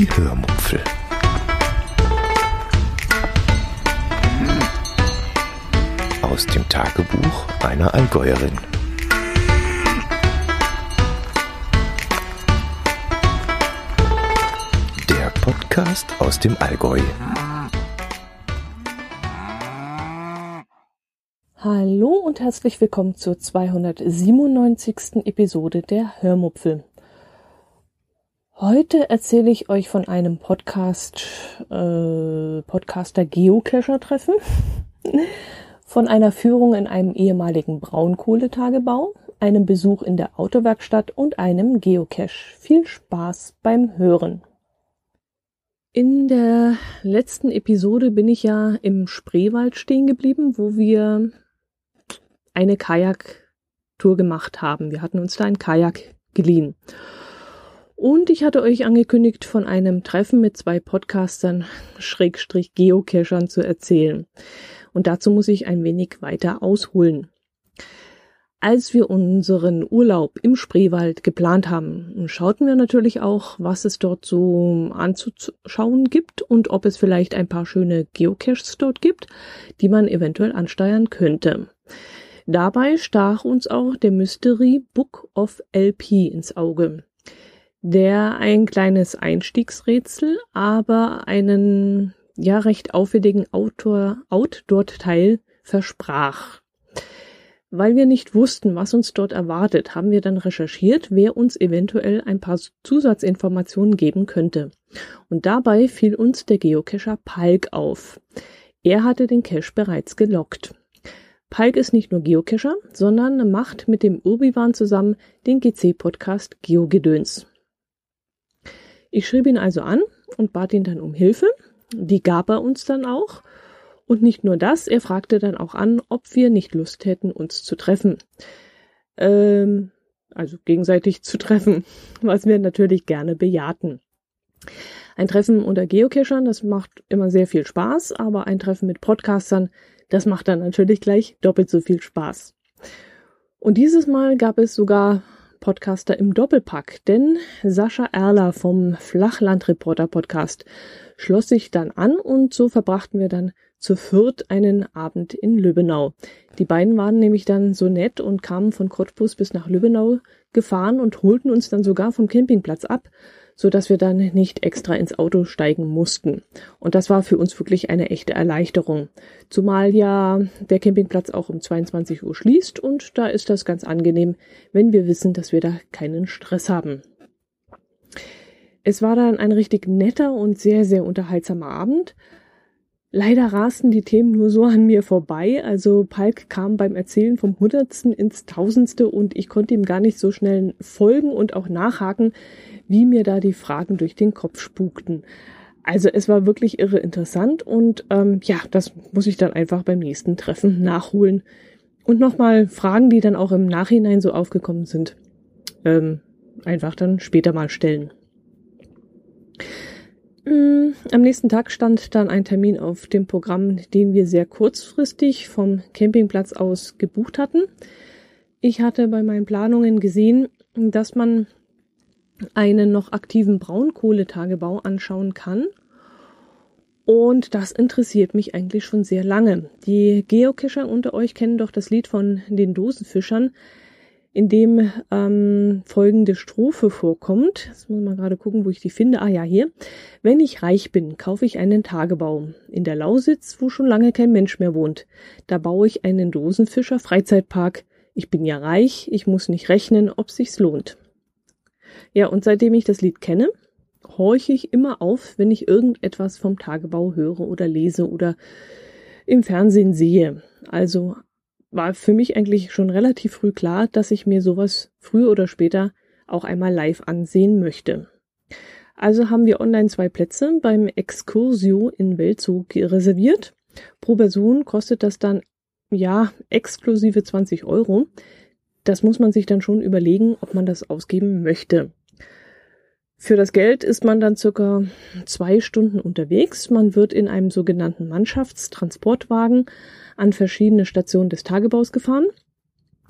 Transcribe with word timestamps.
Die 0.00 0.08
Hörmupfel. 0.16 0.80
Aus 6.22 6.46
dem 6.46 6.66
Tagebuch 6.70 7.46
einer 7.62 7.92
Allgäuerin. 7.92 8.56
Der 15.10 15.28
Podcast 15.42 16.06
aus 16.18 16.40
dem 16.40 16.56
Allgäu. 16.60 17.00
Hallo 21.56 22.08
und 22.08 22.40
herzlich 22.40 22.80
willkommen 22.80 23.16
zur 23.16 23.38
297. 23.38 25.26
Episode 25.26 25.82
der 25.82 26.22
Hörmupfel. 26.22 26.84
Heute 28.60 29.08
erzähle 29.08 29.50
ich 29.50 29.70
euch 29.70 29.88
von 29.88 30.06
einem 30.06 30.36
Podcast, 30.36 31.26
äh, 31.70 32.60
Podcaster 32.60 33.24
Geocacher-Treffen, 33.24 34.34
von 35.86 36.08
einer 36.08 36.30
Führung 36.30 36.74
in 36.74 36.86
einem 36.86 37.14
ehemaligen 37.14 37.80
Braunkohletagebau, 37.80 39.14
einem 39.38 39.64
Besuch 39.64 40.02
in 40.02 40.18
der 40.18 40.38
Autowerkstatt 40.38 41.10
und 41.10 41.38
einem 41.38 41.80
Geocache. 41.80 42.58
Viel 42.58 42.86
Spaß 42.86 43.54
beim 43.62 43.96
Hören. 43.96 44.42
In 45.94 46.28
der 46.28 46.76
letzten 47.02 47.50
Episode 47.50 48.10
bin 48.10 48.28
ich 48.28 48.42
ja 48.42 48.74
im 48.82 49.06
Spreewald 49.06 49.74
stehen 49.74 50.06
geblieben, 50.06 50.58
wo 50.58 50.76
wir 50.76 51.30
eine 52.52 52.76
Kajaktour 52.76 54.18
gemacht 54.18 54.60
haben. 54.60 54.90
Wir 54.90 55.00
hatten 55.00 55.18
uns 55.18 55.36
da 55.36 55.44
ein 55.44 55.58
Kajak 55.58 56.14
geliehen. 56.34 56.74
Und 58.00 58.30
ich 58.30 58.44
hatte 58.44 58.62
euch 58.62 58.86
angekündigt, 58.86 59.44
von 59.44 59.66
einem 59.66 60.02
Treffen 60.02 60.40
mit 60.40 60.56
zwei 60.56 60.80
Podcastern, 60.80 61.66
Schrägstrich 61.98 62.72
Geocachern 62.72 63.46
zu 63.46 63.60
erzählen. 63.60 64.26
Und 64.94 65.06
dazu 65.06 65.30
muss 65.30 65.48
ich 65.48 65.66
ein 65.66 65.84
wenig 65.84 66.16
weiter 66.20 66.62
ausholen. 66.62 67.28
Als 68.58 68.94
wir 68.94 69.10
unseren 69.10 69.84
Urlaub 69.86 70.38
im 70.40 70.56
Spreewald 70.56 71.22
geplant 71.22 71.68
haben, 71.68 72.24
schauten 72.24 72.66
wir 72.66 72.74
natürlich 72.74 73.20
auch, 73.20 73.56
was 73.58 73.84
es 73.84 73.98
dort 73.98 74.24
so 74.24 74.88
anzuschauen 74.94 76.04
gibt 76.04 76.40
und 76.40 76.70
ob 76.70 76.86
es 76.86 76.96
vielleicht 76.96 77.34
ein 77.34 77.48
paar 77.48 77.66
schöne 77.66 78.06
Geocaches 78.14 78.78
dort 78.78 79.02
gibt, 79.02 79.26
die 79.82 79.90
man 79.90 80.08
eventuell 80.08 80.52
ansteuern 80.52 81.10
könnte. 81.10 81.68
Dabei 82.46 82.96
stach 82.96 83.44
uns 83.44 83.66
auch 83.66 83.94
der 83.94 84.10
Mystery 84.10 84.86
Book 84.94 85.28
of 85.34 85.60
LP 85.76 86.28
ins 86.28 86.56
Auge 86.56 87.04
der 87.82 88.36
ein 88.36 88.66
kleines 88.66 89.14
Einstiegsrätsel, 89.14 90.38
aber 90.52 91.26
einen 91.28 92.14
ja 92.36 92.58
recht 92.58 92.94
aufwendigen 92.94 93.46
Outdoor-Teil 93.52 95.40
versprach. 95.62 96.60
Weil 97.72 97.94
wir 97.94 98.06
nicht 98.06 98.34
wussten, 98.34 98.74
was 98.74 98.94
uns 98.94 99.12
dort 99.12 99.30
erwartet, 99.30 99.94
haben 99.94 100.10
wir 100.10 100.20
dann 100.20 100.38
recherchiert, 100.38 101.08
wer 101.10 101.36
uns 101.36 101.58
eventuell 101.58 102.20
ein 102.22 102.40
paar 102.40 102.58
Zusatzinformationen 102.82 103.96
geben 103.96 104.26
könnte. 104.26 104.72
Und 105.28 105.46
dabei 105.46 105.86
fiel 105.86 106.16
uns 106.16 106.46
der 106.46 106.58
Geocacher 106.58 107.16
Palk 107.24 107.68
auf. 107.70 108.20
Er 108.82 109.04
hatte 109.04 109.28
den 109.28 109.44
Cache 109.44 109.70
bereits 109.72 110.16
gelockt. 110.16 110.74
Palk 111.48 111.76
ist 111.76 111.92
nicht 111.92 112.10
nur 112.10 112.22
Geocacher, 112.22 112.74
sondern 112.92 113.50
macht 113.50 113.86
mit 113.86 114.02
dem 114.02 114.18
Urbiwan 114.18 114.74
zusammen 114.74 115.16
den 115.46 115.60
GC-Podcast 115.60 116.62
GeoGedöns. 116.62 117.46
Ich 119.10 119.28
schrieb 119.28 119.46
ihn 119.46 119.58
also 119.58 119.82
an 119.82 120.02
und 120.36 120.52
bat 120.52 120.72
ihn 120.72 120.84
dann 120.84 121.00
um 121.00 121.14
Hilfe. 121.14 121.46
Die 121.92 122.22
gab 122.22 122.48
er 122.48 122.62
uns 122.62 122.84
dann 122.84 123.04
auch. 123.04 123.42
Und 124.06 124.22
nicht 124.22 124.44
nur 124.44 124.56
das, 124.56 124.88
er 124.88 125.00
fragte 125.00 125.38
dann 125.38 125.56
auch 125.56 125.74
an, 125.74 126.00
ob 126.08 126.34
wir 126.34 126.50
nicht 126.50 126.74
Lust 126.74 127.04
hätten, 127.04 127.30
uns 127.30 127.62
zu 127.62 127.76
treffen. 127.76 128.18
Ähm, 129.16 129.92
also 130.34 130.56
gegenseitig 130.64 131.22
zu 131.22 131.38
treffen, 131.38 131.84
was 132.22 132.46
wir 132.46 132.58
natürlich 132.58 133.06
gerne 133.06 133.36
bejahten. 133.36 134.00
Ein 135.16 135.28
Treffen 135.28 135.62
unter 135.62 135.86
Geocachern, 135.86 136.44
das 136.44 136.62
macht 136.62 137.02
immer 137.08 137.30
sehr 137.30 137.46
viel 137.46 137.66
Spaß, 137.66 138.12
aber 138.12 138.46
ein 138.46 138.58
Treffen 138.58 138.86
mit 138.86 139.00
Podcastern, 139.00 139.70
das 140.08 140.26
macht 140.26 140.48
dann 140.48 140.60
natürlich 140.60 141.00
gleich 141.00 141.36
doppelt 141.40 141.70
so 141.70 141.80
viel 141.80 142.00
Spaß. 142.00 142.54
Und 143.58 143.74
dieses 143.74 144.06
Mal 144.06 144.36
gab 144.36 144.58
es 144.58 144.74
sogar 144.74 145.22
Podcaster 145.60 146.18
im 146.18 146.32
Doppelpack, 146.32 147.04
denn 147.06 147.36
Sascha 147.62 148.08
Erler 148.12 148.54
vom 148.54 148.94
Flachlandreporter 148.94 150.06
Podcast 150.06 150.64
schloss 151.18 151.48
sich 151.48 151.70
dann 151.70 151.90
an 151.90 152.16
und 152.16 152.54
so 152.54 152.70
verbrachten 152.70 153.20
wir 153.20 153.28
dann 153.28 153.52
zu 153.78 153.94
viert 153.94 154.50
einen 154.50 154.86
Abend 154.94 155.34
in 155.34 155.58
Lübbenau. 155.58 156.14
Die 156.58 156.64
beiden 156.64 156.96
waren 156.96 157.18
nämlich 157.18 157.44
dann 157.44 157.74
so 157.74 157.90
nett 157.90 158.20
und 158.20 158.42
kamen 158.42 158.72
von 158.72 158.88
Cottbus 158.88 159.36
bis 159.36 159.52
nach 159.52 159.68
Lübbenau 159.68 160.18
gefahren 160.54 160.98
und 160.98 161.22
holten 161.22 161.50
uns 161.50 161.68
dann 161.68 161.82
sogar 161.82 162.10
vom 162.10 162.26
Campingplatz 162.26 162.86
ab, 162.86 163.10
so 163.60 163.68
dass 163.68 163.90
wir 163.90 163.98
dann 163.98 164.16
nicht 164.16 164.64
extra 164.64 164.94
ins 164.94 165.18
Auto 165.18 165.44
steigen 165.44 165.86
mussten. 165.86 166.44
Und 166.78 166.94
das 166.94 167.10
war 167.10 167.22
für 167.22 167.36
uns 167.36 167.60
wirklich 167.60 167.90
eine 167.90 168.08
echte 168.08 168.32
Erleichterung. 168.32 169.10
Zumal 169.50 169.94
ja 169.94 170.40
der 170.60 170.78
Campingplatz 170.78 171.28
auch 171.28 171.50
um 171.50 171.60
22 171.60 172.22
Uhr 172.22 172.34
schließt 172.34 172.80
und 172.80 173.18
da 173.18 173.26
ist 173.26 173.50
das 173.50 173.66
ganz 173.66 173.84
angenehm, 173.84 174.36
wenn 174.72 174.94
wir 174.94 175.06
wissen, 175.06 175.34
dass 175.34 175.52
wir 175.52 175.60
da 175.60 175.74
keinen 175.92 176.26
Stress 176.26 176.70
haben. 176.70 177.02
Es 178.82 179.02
war 179.02 179.14
dann 179.14 179.36
ein 179.36 179.52
richtig 179.52 179.86
netter 179.86 180.32
und 180.32 180.58
sehr, 180.58 180.86
sehr 180.86 181.04
unterhaltsamer 181.04 181.68
Abend. 181.68 182.16
Leider 183.12 183.46
rasten 183.46 183.90
die 183.90 184.02
Themen 184.02 184.30
nur 184.30 184.50
so 184.50 184.64
an 184.64 184.86
mir 184.86 185.02
vorbei. 185.02 185.64
Also 185.64 186.06
Palk 186.08 186.48
kam 186.48 186.76
beim 186.76 186.94
Erzählen 186.94 187.36
vom 187.36 187.58
Hundertsten 187.58 188.12
ins 188.12 188.46
Tausendste 188.46 189.08
und 189.08 189.36
ich 189.36 189.48
konnte 189.48 189.74
ihm 189.74 189.82
gar 189.82 189.98
nicht 189.98 190.18
so 190.18 190.30
schnell 190.30 190.74
folgen 190.80 191.32
und 191.32 191.54
auch 191.54 191.68
nachhaken, 191.68 192.32
wie 192.86 193.06
mir 193.06 193.24
da 193.24 193.40
die 193.40 193.52
Fragen 193.52 193.96
durch 193.96 194.14
den 194.14 194.32
Kopf 194.32 194.60
spukten. 194.60 195.24
Also 195.82 196.08
es 196.08 196.28
war 196.28 196.46
wirklich 196.46 196.78
irre 196.78 196.98
interessant 196.98 197.64
und 197.64 198.04
ähm, 198.10 198.40
ja, 198.44 198.60
das 198.70 198.92
muss 199.12 199.26
ich 199.26 199.36
dann 199.36 199.54
einfach 199.54 199.82
beim 199.82 199.98
nächsten 199.98 200.36
Treffen 200.36 200.82
nachholen 200.82 201.42
und 202.04 202.20
nochmal 202.20 202.68
Fragen, 202.68 203.10
die 203.10 203.20
dann 203.20 203.34
auch 203.34 203.50
im 203.50 203.66
Nachhinein 203.66 204.20
so 204.20 204.32
aufgekommen 204.32 204.84
sind, 204.84 205.16
ähm, 205.84 206.20
einfach 206.64 206.94
dann 206.94 207.18
später 207.18 207.52
mal 207.52 207.70
stellen. 207.70 208.12
Mm, 210.50 210.94
am 211.12 211.22
nächsten 211.22 211.48
Tag 211.48 211.70
stand 211.70 212.14
dann 212.16 212.28
ein 212.28 212.44
Termin 212.44 212.78
auf 212.80 213.06
dem 213.06 213.26
Programm, 213.26 213.76
den 213.94 214.14
wir 214.14 214.26
sehr 214.26 214.46
kurzfristig 214.46 215.48
vom 215.48 215.82
Campingplatz 215.94 216.52
aus 216.52 216.98
gebucht 216.98 217.38
hatten. 217.38 217.62
Ich 218.60 218.80
hatte 218.80 219.06
bei 219.06 219.22
meinen 219.22 219.46
Planungen 219.46 220.00
gesehen, 220.00 220.48
dass 220.74 221.14
man 221.14 221.46
einen 222.54 222.90
noch 222.90 223.12
aktiven 223.12 223.60
Braunkohletagebau 223.60 224.78
anschauen 224.78 225.34
kann. 225.34 225.66
Und 227.04 227.54
das 227.54 227.70
interessiert 227.70 228.34
mich 228.34 228.54
eigentlich 228.54 228.84
schon 228.84 229.04
sehr 229.04 229.22
lange. 229.22 229.70
Die 229.86 230.24
Geocacher 230.26 230.88
unter 230.88 231.14
euch 231.14 231.34
kennen 231.34 231.58
doch 231.58 231.70
das 231.70 231.90
Lied 231.90 232.08
von 232.08 232.42
den 232.48 232.74
Dosenfischern, 232.74 233.52
in 234.32 234.48
dem 234.48 234.92
ähm, 235.10 235.82
folgende 235.84 236.34
Strophe 236.34 236.90
vorkommt. 236.90 237.66
Jetzt 237.66 237.90
muss 237.90 238.02
man 238.02 238.16
gerade 238.16 238.36
gucken, 238.36 238.64
wo 238.64 238.70
ich 238.70 238.80
die 238.80 238.90
finde. 238.90 239.22
Ah 239.22 239.28
ja, 239.28 239.42
hier. 239.42 239.70
Wenn 240.22 240.38
ich 240.38 240.62
reich 240.62 240.92
bin, 240.92 241.16
kaufe 241.16 241.44
ich 241.44 241.58
einen 241.58 241.82
Tagebau. 241.82 242.48
In 242.68 242.84
der 242.84 242.94
Lausitz, 242.94 243.56
wo 243.60 243.68
schon 243.68 243.86
lange 243.86 244.12
kein 244.12 244.30
Mensch 244.30 244.58
mehr 244.60 244.74
wohnt. 244.74 245.06
Da 245.46 245.58
baue 245.58 245.86
ich 245.86 246.04
einen 246.04 246.30
Dosenfischer 246.30 247.00
Freizeitpark. 247.00 247.84
Ich 248.14 248.30
bin 248.30 248.44
ja 248.44 248.58
reich, 248.58 249.08
ich 249.10 249.26
muss 249.26 249.48
nicht 249.48 249.68
rechnen, 249.68 250.10
ob 250.10 250.30
sich's 250.30 250.58
lohnt. 250.58 250.96
Ja, 252.12 252.26
und 252.26 252.44
seitdem 252.44 252.74
ich 252.74 252.84
das 252.84 253.00
Lied 253.00 253.20
kenne, 253.20 253.48
horche 254.06 254.52
ich 254.52 254.72
immer 254.72 255.02
auf, 255.02 255.38
wenn 255.38 255.50
ich 255.50 255.68
irgendetwas 255.68 256.38
vom 256.38 256.58
Tagebau 256.58 257.14
höre 257.14 257.40
oder 257.40 257.66
lese 257.66 258.08
oder 258.08 258.36
im 259.26 259.42
Fernsehen 259.42 259.92
sehe. 259.92 260.42
Also 260.68 261.16
war 261.70 261.94
für 261.94 262.12
mich 262.12 262.36
eigentlich 262.36 262.72
schon 262.72 262.90
relativ 262.90 263.32
früh 263.32 263.52
klar, 263.52 263.88
dass 263.88 264.10
ich 264.10 264.26
mir 264.26 264.42
sowas 264.42 264.90
früher 264.98 265.30
oder 265.30 265.46
später 265.46 265.92
auch 266.26 266.44
einmal 266.44 266.72
live 266.72 267.02
ansehen 267.06 267.60
möchte. 267.60 268.08
Also 268.94 269.30
haben 269.30 269.46
wir 269.46 269.60
online 269.60 269.88
zwei 269.88 270.08
Plätze 270.08 270.58
beim 270.60 270.86
Excursio 270.88 271.88
in 271.88 272.18
Weltzug 272.18 272.74
reserviert. 272.74 273.54
Pro 274.00 274.16
Person 274.16 274.64
kostet 274.64 275.02
das 275.02 275.18
dann, 275.18 275.42
ja, 275.90 276.32
exklusive 276.50 277.22
20 277.22 277.64
Euro. 277.64 278.08
Das 278.84 279.02
muss 279.02 279.18
man 279.18 279.32
sich 279.32 279.46
dann 279.46 279.62
schon 279.62 279.80
überlegen, 279.80 280.36
ob 280.40 280.54
man 280.54 280.66
das 280.66 280.88
ausgeben 280.88 281.42
möchte. 281.42 281.92
Für 283.22 283.36
das 283.36 283.52
Geld 283.52 283.84
ist 283.84 284.02
man 284.02 284.18
dann 284.18 284.34
circa 284.34 284.82
zwei 285.26 285.60
Stunden 285.60 286.00
unterwegs. 286.00 286.70
Man 286.70 286.96
wird 286.96 287.12
in 287.12 287.28
einem 287.28 287.50
sogenannten 287.50 288.08
Mannschaftstransportwagen 288.08 289.66
an 290.16 290.32
verschiedene 290.32 290.86
Stationen 290.86 291.28
des 291.28 291.44
Tagebaus 291.44 291.92
gefahren. 291.92 292.28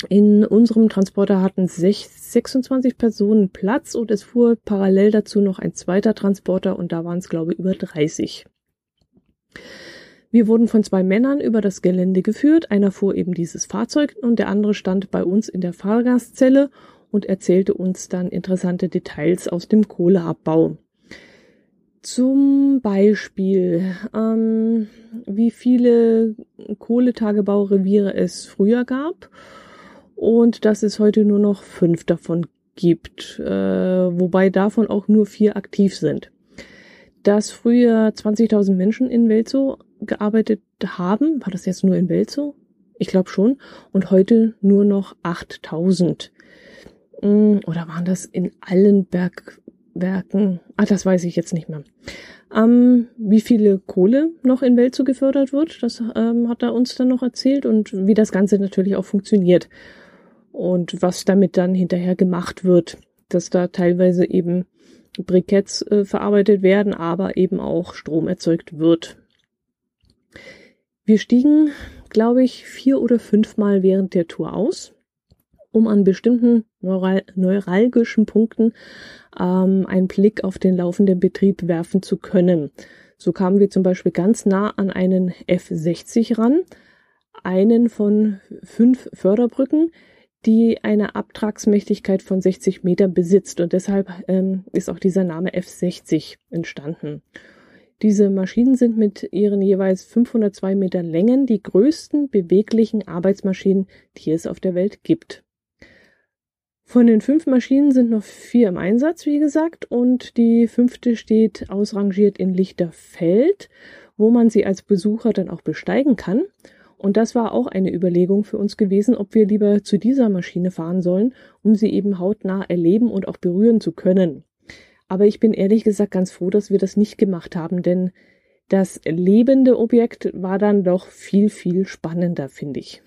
In 0.08 0.44
unserem 0.44 0.88
Transporter 0.88 1.42
hatten 1.42 1.68
26 1.68 2.98
Personen 2.98 3.50
Platz 3.50 3.94
und 3.94 4.10
es 4.10 4.24
fuhr 4.24 4.56
parallel 4.64 5.12
dazu 5.12 5.40
noch 5.40 5.60
ein 5.60 5.74
zweiter 5.74 6.12
Transporter 6.12 6.76
und 6.76 6.90
da 6.90 7.04
waren 7.04 7.18
es, 7.18 7.28
glaube 7.28 7.52
ich, 7.52 7.60
über 7.60 7.74
30. 7.74 8.46
Wir 10.32 10.48
wurden 10.48 10.66
von 10.66 10.82
zwei 10.82 11.04
Männern 11.04 11.40
über 11.40 11.60
das 11.60 11.82
Gelände 11.82 12.22
geführt. 12.22 12.72
Einer 12.72 12.90
fuhr 12.90 13.14
eben 13.14 13.32
dieses 13.32 13.64
Fahrzeug 13.64 14.16
und 14.20 14.40
der 14.40 14.48
andere 14.48 14.74
stand 14.74 15.12
bei 15.12 15.22
uns 15.22 15.48
in 15.48 15.60
der 15.60 15.72
Fahrgastzelle 15.72 16.68
und 17.10 17.26
erzählte 17.26 17.74
uns 17.74 18.08
dann 18.08 18.28
interessante 18.28 18.88
Details 18.88 19.48
aus 19.48 19.68
dem 19.68 19.88
Kohleabbau. 19.88 20.76
Zum 22.02 22.80
Beispiel, 22.80 23.94
ähm, 24.14 24.88
wie 25.26 25.50
viele 25.50 26.34
Kohletagebaureviere 26.78 28.14
es 28.14 28.46
früher 28.46 28.84
gab 28.84 29.28
und 30.16 30.64
dass 30.64 30.82
es 30.82 30.98
heute 30.98 31.24
nur 31.24 31.38
noch 31.38 31.62
fünf 31.62 32.04
davon 32.04 32.46
gibt, 32.74 33.38
äh, 33.40 33.48
wobei 33.48 34.48
davon 34.48 34.86
auch 34.86 35.08
nur 35.08 35.26
vier 35.26 35.56
aktiv 35.56 35.94
sind. 35.94 36.30
Dass 37.22 37.50
früher 37.50 38.12
20.000 38.14 38.76
Menschen 38.76 39.10
in 39.10 39.28
Welzow 39.28 39.78
gearbeitet 40.00 40.62
haben, 40.86 41.42
war 41.42 41.50
das 41.50 41.66
jetzt 41.66 41.84
nur 41.84 41.96
in 41.96 42.08
Welzow? 42.08 42.54
Ich 42.98 43.08
glaube 43.08 43.28
schon. 43.28 43.58
Und 43.92 44.10
heute 44.10 44.54
nur 44.62 44.84
noch 44.84 45.16
8.000. 45.22 46.30
Mm, 47.20 47.58
oder 47.66 47.88
waren 47.88 48.04
das 48.04 48.24
in 48.24 48.52
allen 48.60 49.06
Berg 49.06 49.60
Werken. 49.94 50.60
Ah, 50.76 50.84
das 50.84 51.04
weiß 51.04 51.24
ich 51.24 51.36
jetzt 51.36 51.52
nicht 51.52 51.68
mehr. 51.68 51.82
Ähm, 52.54 53.08
wie 53.16 53.40
viele 53.40 53.78
Kohle 53.78 54.30
noch 54.42 54.62
in 54.62 54.76
Welt 54.76 55.00
gefördert 55.04 55.52
wird, 55.52 55.82
das 55.82 56.02
ähm, 56.16 56.48
hat 56.48 56.62
er 56.62 56.74
uns 56.74 56.94
dann 56.94 57.08
noch 57.08 57.22
erzählt 57.22 57.66
und 57.66 57.92
wie 58.06 58.14
das 58.14 58.32
Ganze 58.32 58.58
natürlich 58.58 58.96
auch 58.96 59.04
funktioniert. 59.04 59.68
Und 60.52 61.00
was 61.00 61.24
damit 61.24 61.56
dann 61.56 61.74
hinterher 61.74 62.16
gemacht 62.16 62.64
wird, 62.64 62.98
dass 63.28 63.50
da 63.50 63.68
teilweise 63.68 64.28
eben 64.28 64.66
Briketts 65.18 65.82
äh, 65.82 66.04
verarbeitet 66.04 66.62
werden, 66.62 66.92
aber 66.92 67.36
eben 67.36 67.60
auch 67.60 67.94
Strom 67.94 68.26
erzeugt 68.26 68.78
wird. 68.78 69.16
Wir 71.04 71.18
stiegen, 71.18 71.70
glaube 72.08 72.42
ich, 72.42 72.64
vier 72.64 73.00
oder 73.00 73.18
fünfmal 73.18 73.82
während 73.82 74.14
der 74.14 74.26
Tour 74.26 74.54
aus 74.54 74.94
um 75.72 75.86
an 75.86 76.04
bestimmten 76.04 76.64
neural 76.80 77.22
neuralgischen 77.34 78.26
Punkten 78.26 78.72
ähm, 79.38 79.86
einen 79.86 80.08
Blick 80.08 80.44
auf 80.44 80.58
den 80.58 80.76
laufenden 80.76 81.20
Betrieb 81.20 81.66
werfen 81.66 82.02
zu 82.02 82.16
können. 82.16 82.70
So 83.16 83.32
kamen 83.32 83.58
wir 83.58 83.70
zum 83.70 83.82
Beispiel 83.82 84.12
ganz 84.12 84.46
nah 84.46 84.70
an 84.70 84.90
einen 84.90 85.32
F60 85.46 86.38
ran, 86.38 86.60
einen 87.42 87.88
von 87.88 88.40
fünf 88.62 89.10
Förderbrücken, 89.12 89.90
die 90.46 90.82
eine 90.82 91.14
Abtragsmächtigkeit 91.14 92.22
von 92.22 92.40
60 92.40 92.82
Meter 92.82 93.08
besitzt 93.08 93.60
und 93.60 93.72
deshalb 93.72 94.10
ähm, 94.26 94.64
ist 94.72 94.88
auch 94.88 94.98
dieser 94.98 95.24
Name 95.24 95.50
F60 95.50 96.36
entstanden. 96.50 97.22
Diese 98.02 98.30
Maschinen 98.30 98.76
sind 98.76 98.96
mit 98.96 99.28
ihren 99.30 99.60
jeweils 99.60 100.04
502 100.04 100.74
Metern 100.74 101.04
Längen 101.04 101.44
die 101.44 101.62
größten 101.62 102.30
beweglichen 102.30 103.06
Arbeitsmaschinen, 103.06 103.88
die 104.16 104.30
es 104.30 104.46
auf 104.46 104.58
der 104.60 104.74
Welt 104.74 105.04
gibt. 105.04 105.44
Von 106.90 107.06
den 107.06 107.20
fünf 107.20 107.46
Maschinen 107.46 107.92
sind 107.92 108.10
noch 108.10 108.24
vier 108.24 108.68
im 108.68 108.76
Einsatz, 108.76 109.24
wie 109.24 109.38
gesagt, 109.38 109.84
und 109.84 110.36
die 110.36 110.66
fünfte 110.66 111.14
steht 111.14 111.70
ausrangiert 111.70 112.36
in 112.36 112.52
Lichterfeld, 112.52 113.68
wo 114.16 114.30
man 114.30 114.50
sie 114.50 114.66
als 114.66 114.82
Besucher 114.82 115.32
dann 115.32 115.50
auch 115.50 115.60
besteigen 115.60 116.16
kann. 116.16 116.42
Und 116.98 117.16
das 117.16 117.36
war 117.36 117.52
auch 117.52 117.68
eine 117.68 117.94
Überlegung 117.94 118.42
für 118.42 118.58
uns 118.58 118.76
gewesen, 118.76 119.14
ob 119.14 119.36
wir 119.36 119.46
lieber 119.46 119.84
zu 119.84 120.00
dieser 120.00 120.28
Maschine 120.30 120.72
fahren 120.72 121.00
sollen, 121.00 121.32
um 121.62 121.76
sie 121.76 121.92
eben 121.92 122.18
hautnah 122.18 122.64
erleben 122.68 123.08
und 123.08 123.28
auch 123.28 123.36
berühren 123.36 123.80
zu 123.80 123.92
können. 123.92 124.42
Aber 125.06 125.26
ich 125.26 125.38
bin 125.38 125.52
ehrlich 125.52 125.84
gesagt 125.84 126.10
ganz 126.10 126.32
froh, 126.32 126.50
dass 126.50 126.72
wir 126.72 126.78
das 126.78 126.96
nicht 126.96 127.18
gemacht 127.18 127.54
haben, 127.54 127.82
denn 127.82 128.10
das 128.68 129.00
lebende 129.04 129.78
Objekt 129.78 130.28
war 130.34 130.58
dann 130.58 130.82
doch 130.82 131.06
viel, 131.06 131.50
viel 131.50 131.86
spannender, 131.86 132.48
finde 132.48 132.80
ich. 132.80 133.00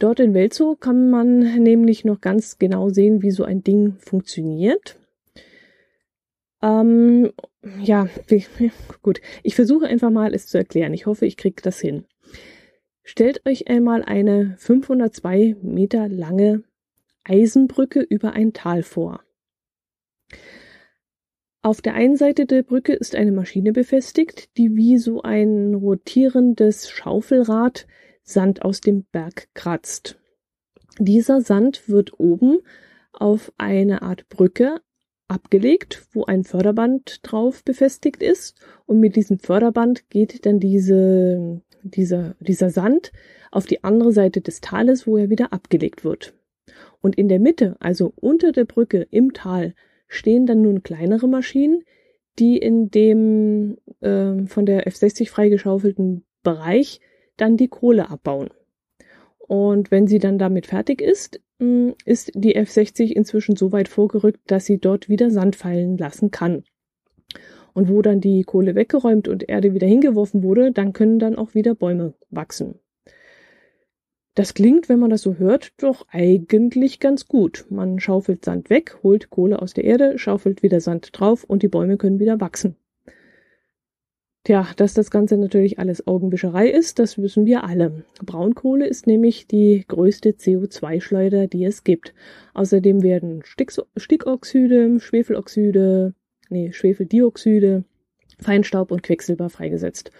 Dort 0.00 0.18
in 0.18 0.32
Welzow 0.32 0.80
kann 0.80 1.10
man 1.10 1.62
nämlich 1.62 2.06
noch 2.06 2.22
ganz 2.22 2.58
genau 2.58 2.88
sehen, 2.88 3.22
wie 3.22 3.30
so 3.30 3.44
ein 3.44 3.62
Ding 3.62 3.96
funktioniert. 3.98 4.98
Ähm, 6.62 7.30
ja, 7.82 8.08
gut. 9.02 9.20
Ich 9.42 9.54
versuche 9.54 9.86
einfach 9.86 10.10
mal, 10.10 10.32
es 10.32 10.46
zu 10.46 10.56
erklären. 10.56 10.94
Ich 10.94 11.04
hoffe, 11.04 11.26
ich 11.26 11.36
kriege 11.36 11.60
das 11.62 11.78
hin. 11.80 12.06
Stellt 13.02 13.46
euch 13.46 13.68
einmal 13.68 14.02
eine 14.02 14.54
502 14.56 15.56
Meter 15.60 16.08
lange 16.08 16.64
Eisenbrücke 17.22 18.00
über 18.00 18.32
ein 18.32 18.54
Tal 18.54 18.82
vor. 18.82 19.20
Auf 21.60 21.82
der 21.82 21.92
einen 21.92 22.16
Seite 22.16 22.46
der 22.46 22.62
Brücke 22.62 22.94
ist 22.94 23.14
eine 23.14 23.32
Maschine 23.32 23.72
befestigt, 23.72 24.56
die 24.56 24.76
wie 24.76 24.96
so 24.96 25.20
ein 25.20 25.74
rotierendes 25.74 26.88
Schaufelrad 26.88 27.86
Sand 28.32 28.62
aus 28.62 28.80
dem 28.80 29.04
Berg 29.12 29.48
kratzt. 29.54 30.18
Dieser 30.98 31.40
Sand 31.40 31.88
wird 31.88 32.18
oben 32.18 32.58
auf 33.12 33.52
eine 33.58 34.02
Art 34.02 34.28
Brücke 34.28 34.80
abgelegt, 35.28 36.06
wo 36.12 36.24
ein 36.24 36.44
Förderband 36.44 37.20
drauf 37.22 37.64
befestigt 37.64 38.22
ist. 38.22 38.58
Und 38.86 39.00
mit 39.00 39.16
diesem 39.16 39.38
Förderband 39.38 40.10
geht 40.10 40.44
dann 40.44 40.58
diese, 40.58 41.62
dieser, 41.82 42.34
dieser 42.40 42.70
Sand 42.70 43.12
auf 43.50 43.66
die 43.66 43.84
andere 43.84 44.12
Seite 44.12 44.40
des 44.40 44.60
Tales, 44.60 45.06
wo 45.06 45.16
er 45.16 45.30
wieder 45.30 45.52
abgelegt 45.52 46.04
wird. 46.04 46.34
Und 47.00 47.16
in 47.16 47.28
der 47.28 47.40
Mitte, 47.40 47.76
also 47.80 48.12
unter 48.16 48.52
der 48.52 48.64
Brücke 48.64 49.06
im 49.10 49.32
Tal, 49.32 49.74
stehen 50.08 50.46
dann 50.46 50.62
nun 50.62 50.82
kleinere 50.82 51.28
Maschinen, 51.28 51.84
die 52.38 52.58
in 52.58 52.90
dem 52.90 53.78
äh, 54.00 54.44
von 54.46 54.66
der 54.66 54.86
F60 54.86 55.30
freigeschaufelten 55.30 56.24
Bereich 56.42 57.00
dann 57.40 57.56
die 57.56 57.68
Kohle 57.68 58.10
abbauen. 58.10 58.50
Und 59.38 59.90
wenn 59.90 60.06
sie 60.06 60.20
dann 60.20 60.38
damit 60.38 60.66
fertig 60.66 61.00
ist, 61.00 61.40
mm, 61.58 61.90
ist 62.04 62.30
die 62.34 62.56
F60 62.56 63.10
inzwischen 63.10 63.56
so 63.56 63.72
weit 63.72 63.88
vorgerückt, 63.88 64.40
dass 64.46 64.64
sie 64.64 64.78
dort 64.78 65.08
wieder 65.08 65.30
Sand 65.30 65.56
fallen 65.56 65.98
lassen 65.98 66.30
kann. 66.30 66.62
Und 67.72 67.88
wo 67.88 68.02
dann 68.02 68.20
die 68.20 68.42
Kohle 68.42 68.74
weggeräumt 68.74 69.28
und 69.28 69.48
Erde 69.48 69.74
wieder 69.74 69.86
hingeworfen 69.86 70.42
wurde, 70.42 70.72
dann 70.72 70.92
können 70.92 71.18
dann 71.18 71.36
auch 71.36 71.54
wieder 71.54 71.74
Bäume 71.74 72.14
wachsen. 72.30 72.78
Das 74.34 74.54
klingt, 74.54 74.88
wenn 74.88 75.00
man 75.00 75.10
das 75.10 75.22
so 75.22 75.36
hört, 75.36 75.72
doch 75.82 76.06
eigentlich 76.08 77.00
ganz 77.00 77.26
gut. 77.26 77.66
Man 77.68 77.98
schaufelt 77.98 78.44
Sand 78.44 78.70
weg, 78.70 78.98
holt 79.02 79.30
Kohle 79.30 79.60
aus 79.60 79.74
der 79.74 79.84
Erde, 79.84 80.18
schaufelt 80.18 80.62
wieder 80.62 80.80
Sand 80.80 81.10
drauf 81.12 81.44
und 81.44 81.62
die 81.62 81.68
Bäume 81.68 81.96
können 81.96 82.20
wieder 82.20 82.40
wachsen. 82.40 82.76
Tja, 84.44 84.66
dass 84.76 84.94
das 84.94 85.10
Ganze 85.10 85.36
natürlich 85.36 85.78
alles 85.78 86.06
Augenwischerei 86.06 86.70
ist, 86.70 86.98
das 86.98 87.18
wissen 87.18 87.44
wir 87.44 87.62
alle. 87.62 88.04
Braunkohle 88.24 88.86
ist 88.86 89.06
nämlich 89.06 89.46
die 89.46 89.84
größte 89.86 90.30
CO2-Schleuder, 90.30 91.46
die 91.46 91.64
es 91.64 91.84
gibt. 91.84 92.14
Außerdem 92.54 93.02
werden 93.02 93.42
Stickoxide, 93.44 94.98
Schwefeloxide, 94.98 96.14
nee, 96.48 96.72
Schwefeldioxide, 96.72 97.84
Feinstaub 98.38 98.90
und 98.92 99.02
Quecksilber 99.02 99.50
freigesetzt. 99.50 100.10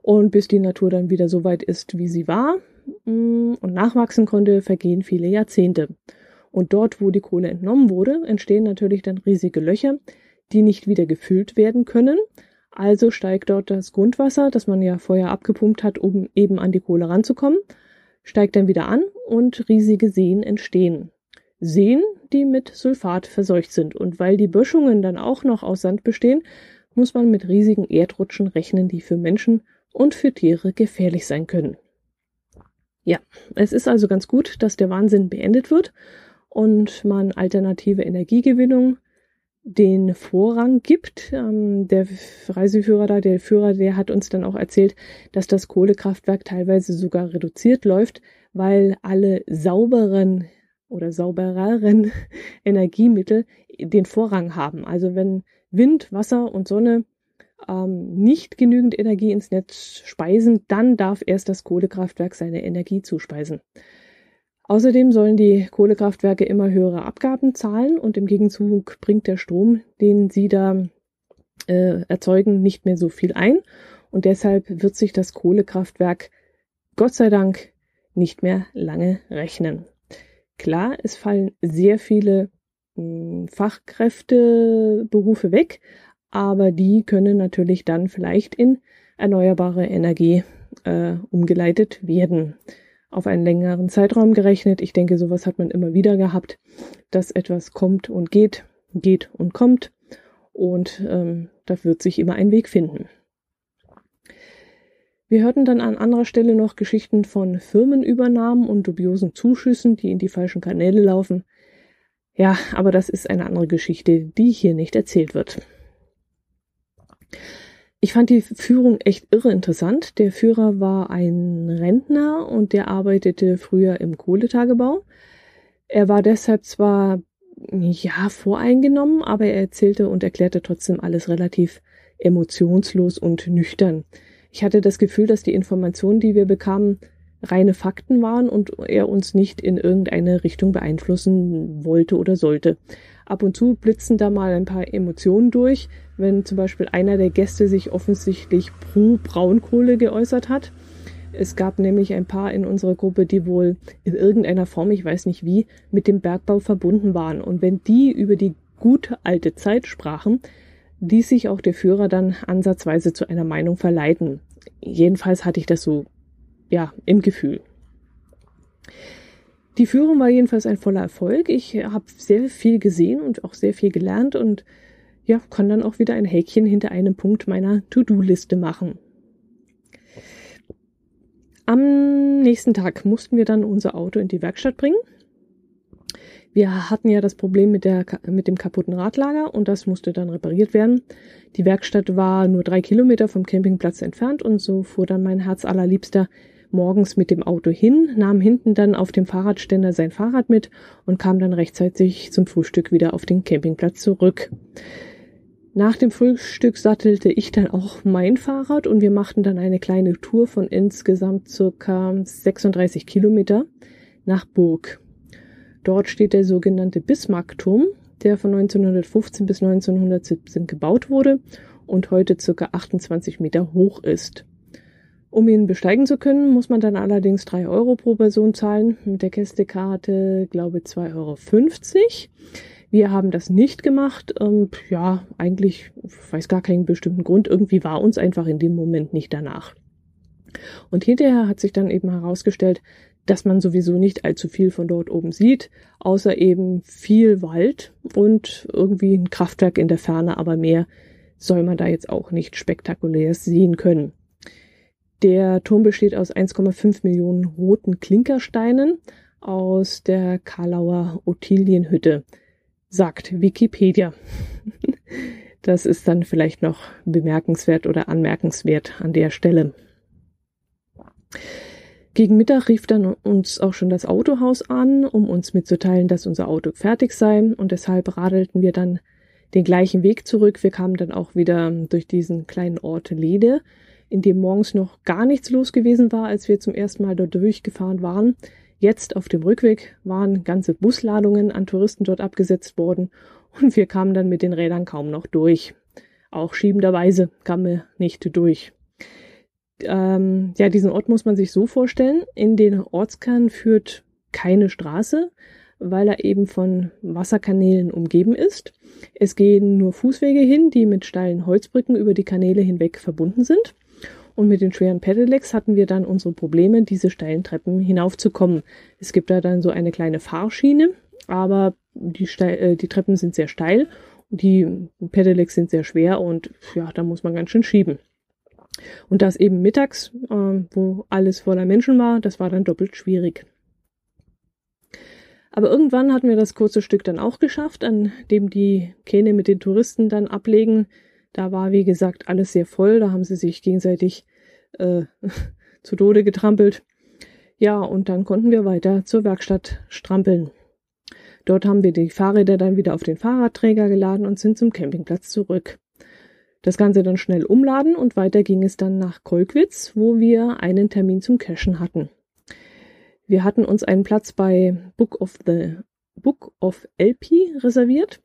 Und 0.00 0.30
bis 0.30 0.48
die 0.48 0.58
Natur 0.58 0.88
dann 0.88 1.10
wieder 1.10 1.28
so 1.28 1.44
weit 1.44 1.62
ist, 1.62 1.98
wie 1.98 2.08
sie 2.08 2.26
war 2.26 2.56
mm, 3.04 3.56
und 3.60 3.74
nachwachsen 3.74 4.24
konnte, 4.24 4.62
vergehen 4.62 5.02
viele 5.02 5.28
Jahrzehnte. 5.28 5.88
Und 6.50 6.72
dort, 6.72 7.02
wo 7.02 7.10
die 7.10 7.20
Kohle 7.20 7.48
entnommen 7.48 7.90
wurde, 7.90 8.22
entstehen 8.26 8.64
natürlich 8.64 9.02
dann 9.02 9.18
riesige 9.18 9.60
Löcher, 9.60 9.98
die 10.52 10.62
nicht 10.62 10.88
wieder 10.88 11.04
gefüllt 11.04 11.58
werden 11.58 11.84
können, 11.84 12.18
also 12.80 13.10
steigt 13.10 13.50
dort 13.50 13.70
das 13.70 13.92
Grundwasser, 13.92 14.50
das 14.50 14.66
man 14.66 14.80
ja 14.80 14.96
vorher 14.96 15.28
abgepumpt 15.28 15.84
hat, 15.84 15.98
um 15.98 16.30
eben 16.34 16.58
an 16.58 16.72
die 16.72 16.80
Kohle 16.80 17.10
ranzukommen, 17.10 17.58
steigt 18.22 18.56
dann 18.56 18.68
wieder 18.68 18.88
an 18.88 19.02
und 19.26 19.68
riesige 19.68 20.08
Seen 20.08 20.42
entstehen. 20.42 21.10
Seen, 21.60 22.02
die 22.32 22.46
mit 22.46 22.70
Sulfat 22.70 23.26
verseucht 23.26 23.70
sind. 23.70 23.94
Und 23.94 24.18
weil 24.18 24.38
die 24.38 24.48
Böschungen 24.48 25.02
dann 25.02 25.18
auch 25.18 25.44
noch 25.44 25.62
aus 25.62 25.82
Sand 25.82 26.04
bestehen, 26.04 26.42
muss 26.94 27.12
man 27.12 27.30
mit 27.30 27.48
riesigen 27.48 27.84
Erdrutschen 27.84 28.46
rechnen, 28.46 28.88
die 28.88 29.02
für 29.02 29.18
Menschen 29.18 29.60
und 29.92 30.14
für 30.14 30.32
Tiere 30.32 30.72
gefährlich 30.72 31.26
sein 31.26 31.46
können. 31.46 31.76
Ja, 33.04 33.18
es 33.56 33.74
ist 33.74 33.88
also 33.88 34.08
ganz 34.08 34.26
gut, 34.26 34.62
dass 34.62 34.78
der 34.78 34.88
Wahnsinn 34.88 35.28
beendet 35.28 35.70
wird 35.70 35.92
und 36.48 37.04
man 37.04 37.32
alternative 37.32 38.02
Energiegewinnung 38.02 38.96
den 39.62 40.14
Vorrang 40.14 40.82
gibt. 40.82 41.32
Ähm, 41.32 41.86
der 41.88 42.06
Reiseführer 42.48 43.06
da, 43.06 43.20
der 43.20 43.40
Führer, 43.40 43.74
der 43.74 43.96
hat 43.96 44.10
uns 44.10 44.28
dann 44.28 44.44
auch 44.44 44.54
erzählt, 44.54 44.94
dass 45.32 45.46
das 45.46 45.68
Kohlekraftwerk 45.68 46.44
teilweise 46.44 46.92
sogar 46.92 47.32
reduziert 47.32 47.84
läuft, 47.84 48.20
weil 48.52 48.96
alle 49.02 49.42
sauberen 49.46 50.46
oder 50.88 51.12
saubereren 51.12 52.10
Energiemittel 52.64 53.46
den 53.78 54.04
Vorrang 54.04 54.56
haben. 54.56 54.84
Also 54.84 55.14
wenn 55.14 55.44
Wind, 55.70 56.12
Wasser 56.12 56.52
und 56.52 56.66
Sonne 56.66 57.04
ähm, 57.68 58.14
nicht 58.14 58.58
genügend 58.58 58.98
Energie 58.98 59.32
ins 59.32 59.50
Netz 59.50 60.02
speisen, 60.04 60.64
dann 60.68 60.96
darf 60.96 61.22
erst 61.24 61.48
das 61.48 61.64
Kohlekraftwerk 61.64 62.34
seine 62.34 62.64
Energie 62.64 63.02
zuspeisen. 63.02 63.60
Außerdem 64.70 65.10
sollen 65.10 65.36
die 65.36 65.66
Kohlekraftwerke 65.68 66.44
immer 66.44 66.70
höhere 66.70 67.04
Abgaben 67.04 67.56
zahlen 67.56 67.98
und 67.98 68.16
im 68.16 68.26
Gegenzug 68.26 69.00
bringt 69.00 69.26
der 69.26 69.36
Strom, 69.36 69.80
den 70.00 70.30
sie 70.30 70.46
da 70.46 70.86
äh, 71.66 72.02
erzeugen, 72.06 72.62
nicht 72.62 72.84
mehr 72.84 72.96
so 72.96 73.08
viel 73.08 73.32
ein. 73.32 73.58
Und 74.12 74.26
deshalb 74.26 74.66
wird 74.68 74.94
sich 74.94 75.12
das 75.12 75.32
Kohlekraftwerk 75.32 76.30
Gott 76.94 77.14
sei 77.14 77.30
Dank 77.30 77.72
nicht 78.14 78.44
mehr 78.44 78.64
lange 78.72 79.18
rechnen. 79.28 79.86
Klar, 80.56 80.96
es 81.02 81.16
fallen 81.16 81.50
sehr 81.60 81.98
viele 81.98 82.48
mh, 82.94 83.02
hm, 83.02 83.48
Fachkräfteberufe 83.48 85.50
weg, 85.50 85.80
aber 86.30 86.70
die 86.70 87.02
können 87.02 87.38
natürlich 87.38 87.84
dann 87.84 88.06
vielleicht 88.06 88.54
in 88.54 88.78
erneuerbare 89.16 89.86
Energie 89.86 90.44
äh, 90.84 91.14
umgeleitet 91.32 92.06
werden 92.06 92.54
auf 93.10 93.26
einen 93.26 93.44
längeren 93.44 93.88
Zeitraum 93.88 94.34
gerechnet. 94.34 94.80
Ich 94.80 94.92
denke, 94.92 95.18
sowas 95.18 95.46
hat 95.46 95.58
man 95.58 95.70
immer 95.70 95.92
wieder 95.92 96.16
gehabt, 96.16 96.58
dass 97.10 97.30
etwas 97.30 97.72
kommt 97.72 98.08
und 98.08 98.30
geht, 98.30 98.64
geht 98.94 99.30
und 99.32 99.52
kommt. 99.52 99.92
Und 100.52 101.04
ähm, 101.08 101.50
da 101.66 101.82
wird 101.84 102.02
sich 102.02 102.18
immer 102.18 102.34
ein 102.34 102.50
Weg 102.50 102.68
finden. 102.68 103.08
Wir 105.28 105.44
hörten 105.44 105.64
dann 105.64 105.80
an 105.80 105.96
anderer 105.96 106.24
Stelle 106.24 106.56
noch 106.56 106.74
Geschichten 106.74 107.24
von 107.24 107.60
Firmenübernahmen 107.60 108.68
und 108.68 108.88
dubiosen 108.88 109.34
Zuschüssen, 109.34 109.94
die 109.94 110.10
in 110.10 110.18
die 110.18 110.28
falschen 110.28 110.60
Kanäle 110.60 111.02
laufen. 111.02 111.44
Ja, 112.34 112.58
aber 112.74 112.90
das 112.90 113.08
ist 113.08 113.30
eine 113.30 113.46
andere 113.46 113.66
Geschichte, 113.66 114.20
die 114.20 114.50
hier 114.50 114.74
nicht 114.74 114.96
erzählt 114.96 115.34
wird. 115.34 115.62
Ich 118.02 118.14
fand 118.14 118.30
die 118.30 118.40
Führung 118.40 118.98
echt 119.00 119.26
irre 119.30 119.52
interessant. 119.52 120.18
Der 120.18 120.32
Führer 120.32 120.80
war 120.80 121.10
ein 121.10 121.68
Rentner 121.68 122.48
und 122.48 122.72
der 122.72 122.88
arbeitete 122.88 123.58
früher 123.58 124.00
im 124.00 124.16
Kohletagebau. 124.16 125.04
Er 125.86 126.08
war 126.08 126.22
deshalb 126.22 126.64
zwar 126.64 127.20
ja 127.70 128.30
voreingenommen, 128.30 129.22
aber 129.22 129.44
er 129.44 129.60
erzählte 129.60 130.08
und 130.08 130.22
erklärte 130.22 130.62
trotzdem 130.62 130.98
alles 130.98 131.28
relativ 131.28 131.82
emotionslos 132.18 133.18
und 133.18 133.46
nüchtern. 133.48 134.04
Ich 134.50 134.64
hatte 134.64 134.80
das 134.80 134.98
Gefühl, 134.98 135.26
dass 135.26 135.42
die 135.42 135.54
Informationen, 135.54 136.20
die 136.20 136.34
wir 136.34 136.46
bekamen, 136.46 137.00
reine 137.42 137.74
Fakten 137.74 138.22
waren 138.22 138.48
und 138.48 138.78
er 138.78 139.08
uns 139.08 139.34
nicht 139.34 139.60
in 139.60 139.76
irgendeine 139.76 140.44
Richtung 140.44 140.72
beeinflussen 140.72 141.84
wollte 141.84 142.16
oder 142.16 142.36
sollte. 142.36 142.76
Ab 143.26 143.42
und 143.42 143.56
zu 143.56 143.74
blitzen 143.74 144.18
da 144.18 144.30
mal 144.30 144.52
ein 144.52 144.64
paar 144.64 144.92
Emotionen 144.92 145.50
durch, 145.50 145.88
wenn 146.20 146.44
zum 146.44 146.56
Beispiel 146.56 146.88
einer 146.92 147.16
der 147.16 147.30
Gäste 147.30 147.68
sich 147.68 147.92
offensichtlich 147.92 148.70
pro 148.92 149.18
Braunkohle 149.22 149.96
geäußert 149.96 150.48
hat. 150.48 150.72
Es 151.32 151.56
gab 151.56 151.78
nämlich 151.78 152.12
ein 152.12 152.26
paar 152.26 152.52
in 152.52 152.66
unserer 152.66 152.94
Gruppe, 152.94 153.26
die 153.26 153.46
wohl 153.46 153.76
in 154.04 154.14
irgendeiner 154.14 154.66
Form, 154.66 154.90
ich 154.90 155.04
weiß 155.04 155.26
nicht 155.26 155.44
wie, 155.44 155.66
mit 155.90 156.06
dem 156.06 156.20
Bergbau 156.20 156.58
verbunden 156.58 157.14
waren. 157.14 157.40
Und 157.40 157.62
wenn 157.62 157.82
die 157.84 158.10
über 158.10 158.36
die 158.36 158.54
gute 158.78 159.18
alte 159.22 159.54
Zeit 159.54 159.86
sprachen, 159.86 160.40
ließ 161.00 161.28
sich 161.28 161.48
auch 161.48 161.60
der 161.60 161.74
Führer 161.74 162.08
dann 162.08 162.36
ansatzweise 162.46 163.12
zu 163.12 163.28
einer 163.28 163.44
Meinung 163.44 163.76
verleiten. 163.76 164.40
Jedenfalls 164.80 165.44
hatte 165.44 165.60
ich 165.60 165.66
das 165.66 165.82
so, 165.82 166.04
ja, 166.68 166.92
im 167.06 167.22
Gefühl. 167.22 167.60
Die 169.78 169.86
Führung 169.86 170.18
war 170.18 170.28
jedenfalls 170.28 170.66
ein 170.66 170.76
voller 170.76 171.00
Erfolg. 171.00 171.48
Ich 171.48 171.74
habe 171.76 172.04
sehr 172.16 172.48
viel 172.48 172.78
gesehen 172.78 173.20
und 173.20 173.44
auch 173.44 173.54
sehr 173.54 173.72
viel 173.72 173.90
gelernt 173.90 174.36
und 174.36 174.64
ja, 175.30 175.40
kann 175.48 175.68
dann 175.68 175.84
auch 175.84 176.00
wieder 176.00 176.14
ein 176.14 176.24
Häkchen 176.24 176.66
hinter 176.66 176.90
einem 176.90 177.14
Punkt 177.14 177.46
meiner 177.46 177.88
To-Do-Liste 177.88 178.56
machen. 178.56 178.98
Am 181.66 182.42
nächsten 182.42 182.74
Tag 182.74 183.04
mussten 183.04 183.36
wir 183.36 183.44
dann 183.44 183.62
unser 183.62 183.94
Auto 183.94 184.18
in 184.18 184.26
die 184.26 184.42
Werkstatt 184.42 184.76
bringen. 184.76 184.98
Wir 186.52 186.90
hatten 186.90 187.08
ja 187.08 187.20
das 187.20 187.36
Problem 187.36 187.70
mit, 187.70 187.84
der, 187.84 188.04
mit 188.26 188.48
dem 188.48 188.56
kaputten 188.56 188.92
Radlager 188.92 189.54
und 189.54 189.68
das 189.68 189.86
musste 189.86 190.12
dann 190.12 190.30
repariert 190.30 190.74
werden. 190.74 191.02
Die 191.54 191.64
Werkstatt 191.64 192.16
war 192.16 192.48
nur 192.48 192.64
drei 192.64 192.80
Kilometer 192.80 193.28
vom 193.28 193.46
Campingplatz 193.46 194.02
entfernt 194.02 194.42
und 194.42 194.60
so 194.60 194.82
fuhr 194.82 195.06
dann 195.06 195.22
mein 195.22 195.38
Herz 195.38 195.64
allerliebster 195.64 196.28
morgens 196.72 197.16
mit 197.16 197.30
dem 197.30 197.44
Auto 197.44 197.70
hin, 197.70 198.14
nahm 198.16 198.40
hinten 198.40 198.74
dann 198.74 198.96
auf 198.96 199.12
dem 199.12 199.26
Fahrradständer 199.26 199.92
sein 199.92 200.10
Fahrrad 200.10 200.48
mit 200.48 200.70
und 201.06 201.20
kam 201.20 201.38
dann 201.38 201.52
rechtzeitig 201.52 202.32
zum 202.32 202.46
Frühstück 202.46 202.90
wieder 202.90 203.14
auf 203.14 203.26
den 203.26 203.44
Campingplatz 203.44 204.00
zurück. 204.00 204.50
Nach 205.72 205.94
dem 205.94 206.10
Frühstück 206.10 206.76
sattelte 206.76 207.30
ich 207.30 207.52
dann 207.52 207.68
auch 207.68 208.02
mein 208.02 208.36
Fahrrad 208.36 208.88
und 208.88 209.00
wir 209.00 209.12
machten 209.12 209.44
dann 209.44 209.56
eine 209.56 209.78
kleine 209.78 210.14
Tour 210.14 210.48
von 210.48 210.66
insgesamt 210.66 211.48
circa 211.48 212.12
36 212.24 213.06
Kilometer 213.06 213.66
nach 214.24 214.46
Burg. 214.46 215.00
Dort 215.84 216.08
steht 216.08 216.32
der 216.32 216.42
sogenannte 216.42 217.00
Bismarckturm, 217.00 217.86
der 218.24 218.36
von 218.36 218.52
1915 218.52 219.46
bis 219.46 219.62
1917 219.62 220.66
gebaut 220.66 221.08
wurde 221.08 221.38
und 221.86 222.10
heute 222.10 222.36
circa 222.40 222.70
28 222.72 223.38
Meter 223.38 223.72
hoch 223.72 224.02
ist. 224.02 224.44
Um 225.30 225.48
ihn 225.48 225.68
besteigen 225.68 226.06
zu 226.06 226.18
können, 226.18 226.50
muss 226.50 226.68
man 226.68 226.80
dann 226.80 226.96
allerdings 226.96 227.44
drei 227.44 227.68
Euro 227.68 227.94
pro 227.94 228.16
Person 228.16 228.54
zahlen. 228.54 228.96
Mit 229.04 229.22
der 229.22 229.30
Gästekarte, 229.30 230.48
glaube 230.50 230.78
2,50 230.78 231.14
Euro. 231.14 231.36
Wir 232.90 233.10
haben 233.10 233.30
das 233.30 233.50
nicht 233.50 233.82
gemacht. 233.82 234.34
Ähm, 234.40 234.68
ja, 234.88 235.26
eigentlich, 235.38 235.92
ich 236.02 236.32
weiß 236.32 236.48
gar 236.48 236.62
keinen 236.62 236.84
bestimmten 236.84 237.24
Grund. 237.24 237.48
Irgendwie 237.48 237.84
war 237.84 238.00
uns 238.00 238.18
einfach 238.18 238.46
in 238.46 238.58
dem 238.58 238.74
Moment 238.74 239.12
nicht 239.12 239.32
danach. 239.32 239.74
Und 240.90 241.04
hinterher 241.04 241.46
hat 241.46 241.60
sich 241.60 241.72
dann 241.72 241.90
eben 241.90 242.10
herausgestellt, 242.10 242.82
dass 243.26 243.44
man 243.44 243.60
sowieso 243.60 243.96
nicht 243.96 244.24
allzu 244.24 244.48
viel 244.48 244.70
von 244.70 244.88
dort 244.88 245.10
oben 245.10 245.30
sieht, 245.30 245.70
außer 246.00 246.36
eben 246.38 246.82
viel 246.82 247.42
Wald 247.42 247.92
und 248.16 248.66
irgendwie 248.72 249.16
ein 249.16 249.30
Kraftwerk 249.30 249.78
in 249.78 249.88
der 249.88 249.98
Ferne, 249.98 250.36
aber 250.36 250.56
mehr 250.56 250.86
soll 251.36 251.62
man 251.62 251.76
da 251.76 251.86
jetzt 251.86 252.08
auch 252.08 252.32
nicht 252.32 252.56
spektakulär 252.56 253.34
sehen 253.34 253.76
können. 253.76 254.12
Der 255.22 255.62
Turm 255.62 255.82
besteht 255.82 256.14
aus 256.14 256.34
1,5 256.34 257.00
Millionen 257.02 257.44
roten 257.44 258.00
Klinkersteinen 258.00 258.98
aus 259.40 260.02
der 260.02 260.38
Karlauer 260.38 261.20
Ottilienhütte, 261.24 262.24
sagt 262.90 263.40
Wikipedia. 263.40 264.12
Das 265.62 265.84
ist 265.84 266.08
dann 266.08 266.22
vielleicht 266.22 266.62
noch 266.62 266.78
bemerkenswert 267.04 267.86
oder 267.86 268.08
anmerkenswert 268.08 268.94
an 269.02 269.12
der 269.12 269.28
Stelle. 269.28 269.74
Gegen 272.14 272.38
Mittag 272.38 272.68
rief 272.68 272.86
dann 272.86 273.04
uns 273.04 273.60
auch 273.60 273.74
schon 273.74 273.90
das 273.90 274.06
Autohaus 274.06 274.62
an, 274.68 275.04
um 275.04 275.28
uns 275.28 275.52
mitzuteilen, 275.52 276.08
dass 276.08 276.26
unser 276.26 276.48
Auto 276.48 276.70
fertig 276.72 277.12
sei 277.12 277.42
und 277.56 277.72
deshalb 277.72 278.16
radelten 278.16 278.62
wir 278.62 278.72
dann 278.72 279.00
den 279.54 279.64
gleichen 279.64 280.02
Weg 280.02 280.26
zurück. 280.26 280.62
Wir 280.62 280.70
kamen 280.70 280.96
dann 280.96 281.12
auch 281.12 281.34
wieder 281.34 281.70
durch 281.70 282.06
diesen 282.06 282.46
kleinen 282.46 282.78
Ort 282.78 283.10
Lede, 283.10 283.60
in 284.08 284.22
dem 284.22 284.40
morgens 284.40 284.74
noch 284.74 285.02
gar 285.04 285.26
nichts 285.26 285.50
los 285.50 285.72
gewesen 285.72 286.10
war, 286.10 286.26
als 286.26 286.48
wir 286.48 286.58
zum 286.58 286.74
ersten 286.74 287.04
Mal 287.04 287.16
dort 287.16 287.34
durchgefahren 287.34 288.02
waren. 288.02 288.36
Jetzt 288.80 289.14
auf 289.14 289.28
dem 289.28 289.42
Rückweg 289.42 289.98
waren 290.04 290.42
ganze 290.42 290.72
Busladungen 290.72 291.52
an 291.52 291.66
Touristen 291.66 292.04
dort 292.04 292.22
abgesetzt 292.22 292.78
worden 292.78 293.10
und 293.60 293.76
wir 293.76 293.84
kamen 293.84 294.14
dann 294.14 294.30
mit 294.30 294.40
den 294.40 294.54
Rädern 294.54 294.86
kaum 294.86 295.10
noch 295.10 295.26
durch. 295.26 295.74
Auch 296.30 296.54
schiebenderweise 296.54 297.28
kamen 297.44 297.66
wir 297.66 297.84
nicht 297.98 298.34
durch. 298.34 298.72
Ähm, 299.82 300.54
ja, 300.56 300.70
diesen 300.70 300.90
Ort 300.90 301.10
muss 301.10 301.26
man 301.26 301.36
sich 301.36 301.52
so 301.52 301.66
vorstellen. 301.66 302.22
In 302.34 302.56
den 302.56 302.80
Ortskern 302.80 303.50
führt 303.50 304.02
keine 304.32 304.70
Straße, 304.70 305.30
weil 305.78 306.08
er 306.08 306.24
eben 306.24 306.46
von 306.46 306.90
Wasserkanälen 307.02 307.90
umgeben 307.90 308.34
ist. 308.34 308.72
Es 309.14 309.36
gehen 309.36 309.76
nur 309.76 309.92
Fußwege 309.92 310.40
hin, 310.40 310.70
die 310.70 310.86
mit 310.86 311.04
steilen 311.04 311.44
Holzbrücken 311.44 311.96
über 311.96 312.14
die 312.14 312.24
Kanäle 312.24 312.62
hinweg 312.62 312.98
verbunden 312.98 313.44
sind. 313.44 313.74
Und 314.40 314.48
mit 314.48 314.62
den 314.62 314.72
schweren 314.72 315.00
Pedelecs 315.00 315.52
hatten 315.52 315.76
wir 315.76 315.84
dann 315.84 316.06
unsere 316.06 316.32
Probleme, 316.32 316.82
diese 316.82 317.10
steilen 317.10 317.44
Treppen 317.44 317.78
hinaufzukommen. 317.78 318.62
Es 318.98 319.12
gibt 319.12 319.28
da 319.28 319.42
dann 319.42 319.60
so 319.60 319.68
eine 319.68 319.90
kleine 319.90 320.18
Fahrschiene, 320.18 320.94
aber 321.26 321.74
die, 321.92 322.26
Steil, 322.26 322.58
äh, 322.58 322.74
die 322.74 322.88
Treppen 322.88 323.16
sind 323.16 323.34
sehr 323.34 323.48
steil, 323.48 323.86
die 324.30 324.88
Pedelecs 325.12 325.54
sind 325.54 325.68
sehr 325.68 325.84
schwer 325.84 326.22
und 326.22 326.54
ja, 326.74 326.90
da 326.94 327.02
muss 327.02 327.22
man 327.22 327.34
ganz 327.34 327.50
schön 327.50 327.62
schieben. 327.62 327.98
Und 329.10 329.20
das 329.20 329.36
eben 329.36 329.60
mittags, 329.60 330.10
äh, 330.30 330.64
wo 330.70 331.04
alles 331.10 331.40
voller 331.40 331.66
Menschen 331.66 331.98
war, 331.98 332.18
das 332.18 332.40
war 332.40 332.48
dann 332.48 332.64
doppelt 332.64 332.96
schwierig. 332.96 333.44
Aber 335.50 335.68
irgendwann 335.68 336.14
hatten 336.14 336.30
wir 336.30 336.36
das 336.36 336.54
kurze 336.54 336.80
Stück 336.80 337.04
dann 337.04 337.18
auch 337.18 337.40
geschafft, 337.40 337.84
an 337.84 338.10
dem 338.30 338.48
die 338.48 338.94
Kähne 339.04 339.34
mit 339.34 339.48
den 339.48 339.60
Touristen 339.60 340.08
dann 340.08 340.28
ablegen. 340.28 340.86
Da 341.34 341.52
war, 341.52 341.72
wie 341.72 341.84
gesagt, 341.84 342.30
alles 342.30 342.52
sehr 342.52 342.64
voll. 342.64 343.00
Da 343.00 343.10
haben 343.10 343.24
sie 343.24 343.36
sich 343.36 343.60
gegenseitig 343.60 344.24
äh, 344.78 345.02
zu 345.82 345.96
Tode 345.96 346.24
getrampelt. 346.24 346.82
Ja, 347.58 347.80
und 347.80 348.08
dann 348.08 348.24
konnten 348.24 348.50
wir 348.50 348.64
weiter 348.64 349.04
zur 349.04 349.24
Werkstatt 349.24 349.80
strampeln. 349.88 350.50
Dort 351.44 351.64
haben 351.64 351.82
wir 351.82 351.92
die 351.92 352.10
Fahrräder 352.10 352.56
dann 352.56 352.76
wieder 352.76 352.94
auf 352.94 353.02
den 353.02 353.16
Fahrradträger 353.16 353.88
geladen 353.88 354.26
und 354.26 354.38
sind 354.38 354.56
zum 354.56 354.72
Campingplatz 354.72 355.30
zurück. 355.30 355.78
Das 356.62 356.76
Ganze 356.76 357.02
dann 357.02 357.16
schnell 357.16 357.44
umladen 357.44 357.96
und 357.96 358.16
weiter 358.16 358.42
ging 358.42 358.62
es 358.62 358.76
dann 358.76 358.98
nach 358.98 359.24
Kolkwitz, 359.24 359.92
wo 359.94 360.18
wir 360.18 360.62
einen 360.62 360.90
Termin 360.90 361.22
zum 361.22 361.38
Cashen 361.38 361.80
hatten. 361.80 362.10
Wir 363.26 363.44
hatten 363.44 363.64
uns 363.64 363.82
einen 363.82 364.02
Platz 364.02 364.32
bei 364.32 364.76
Book 364.96 365.20
of 365.20 365.38
the 365.46 365.76
Book 366.16 366.52
of 366.60 366.86
LP 366.98 367.54
reserviert. 367.62 368.20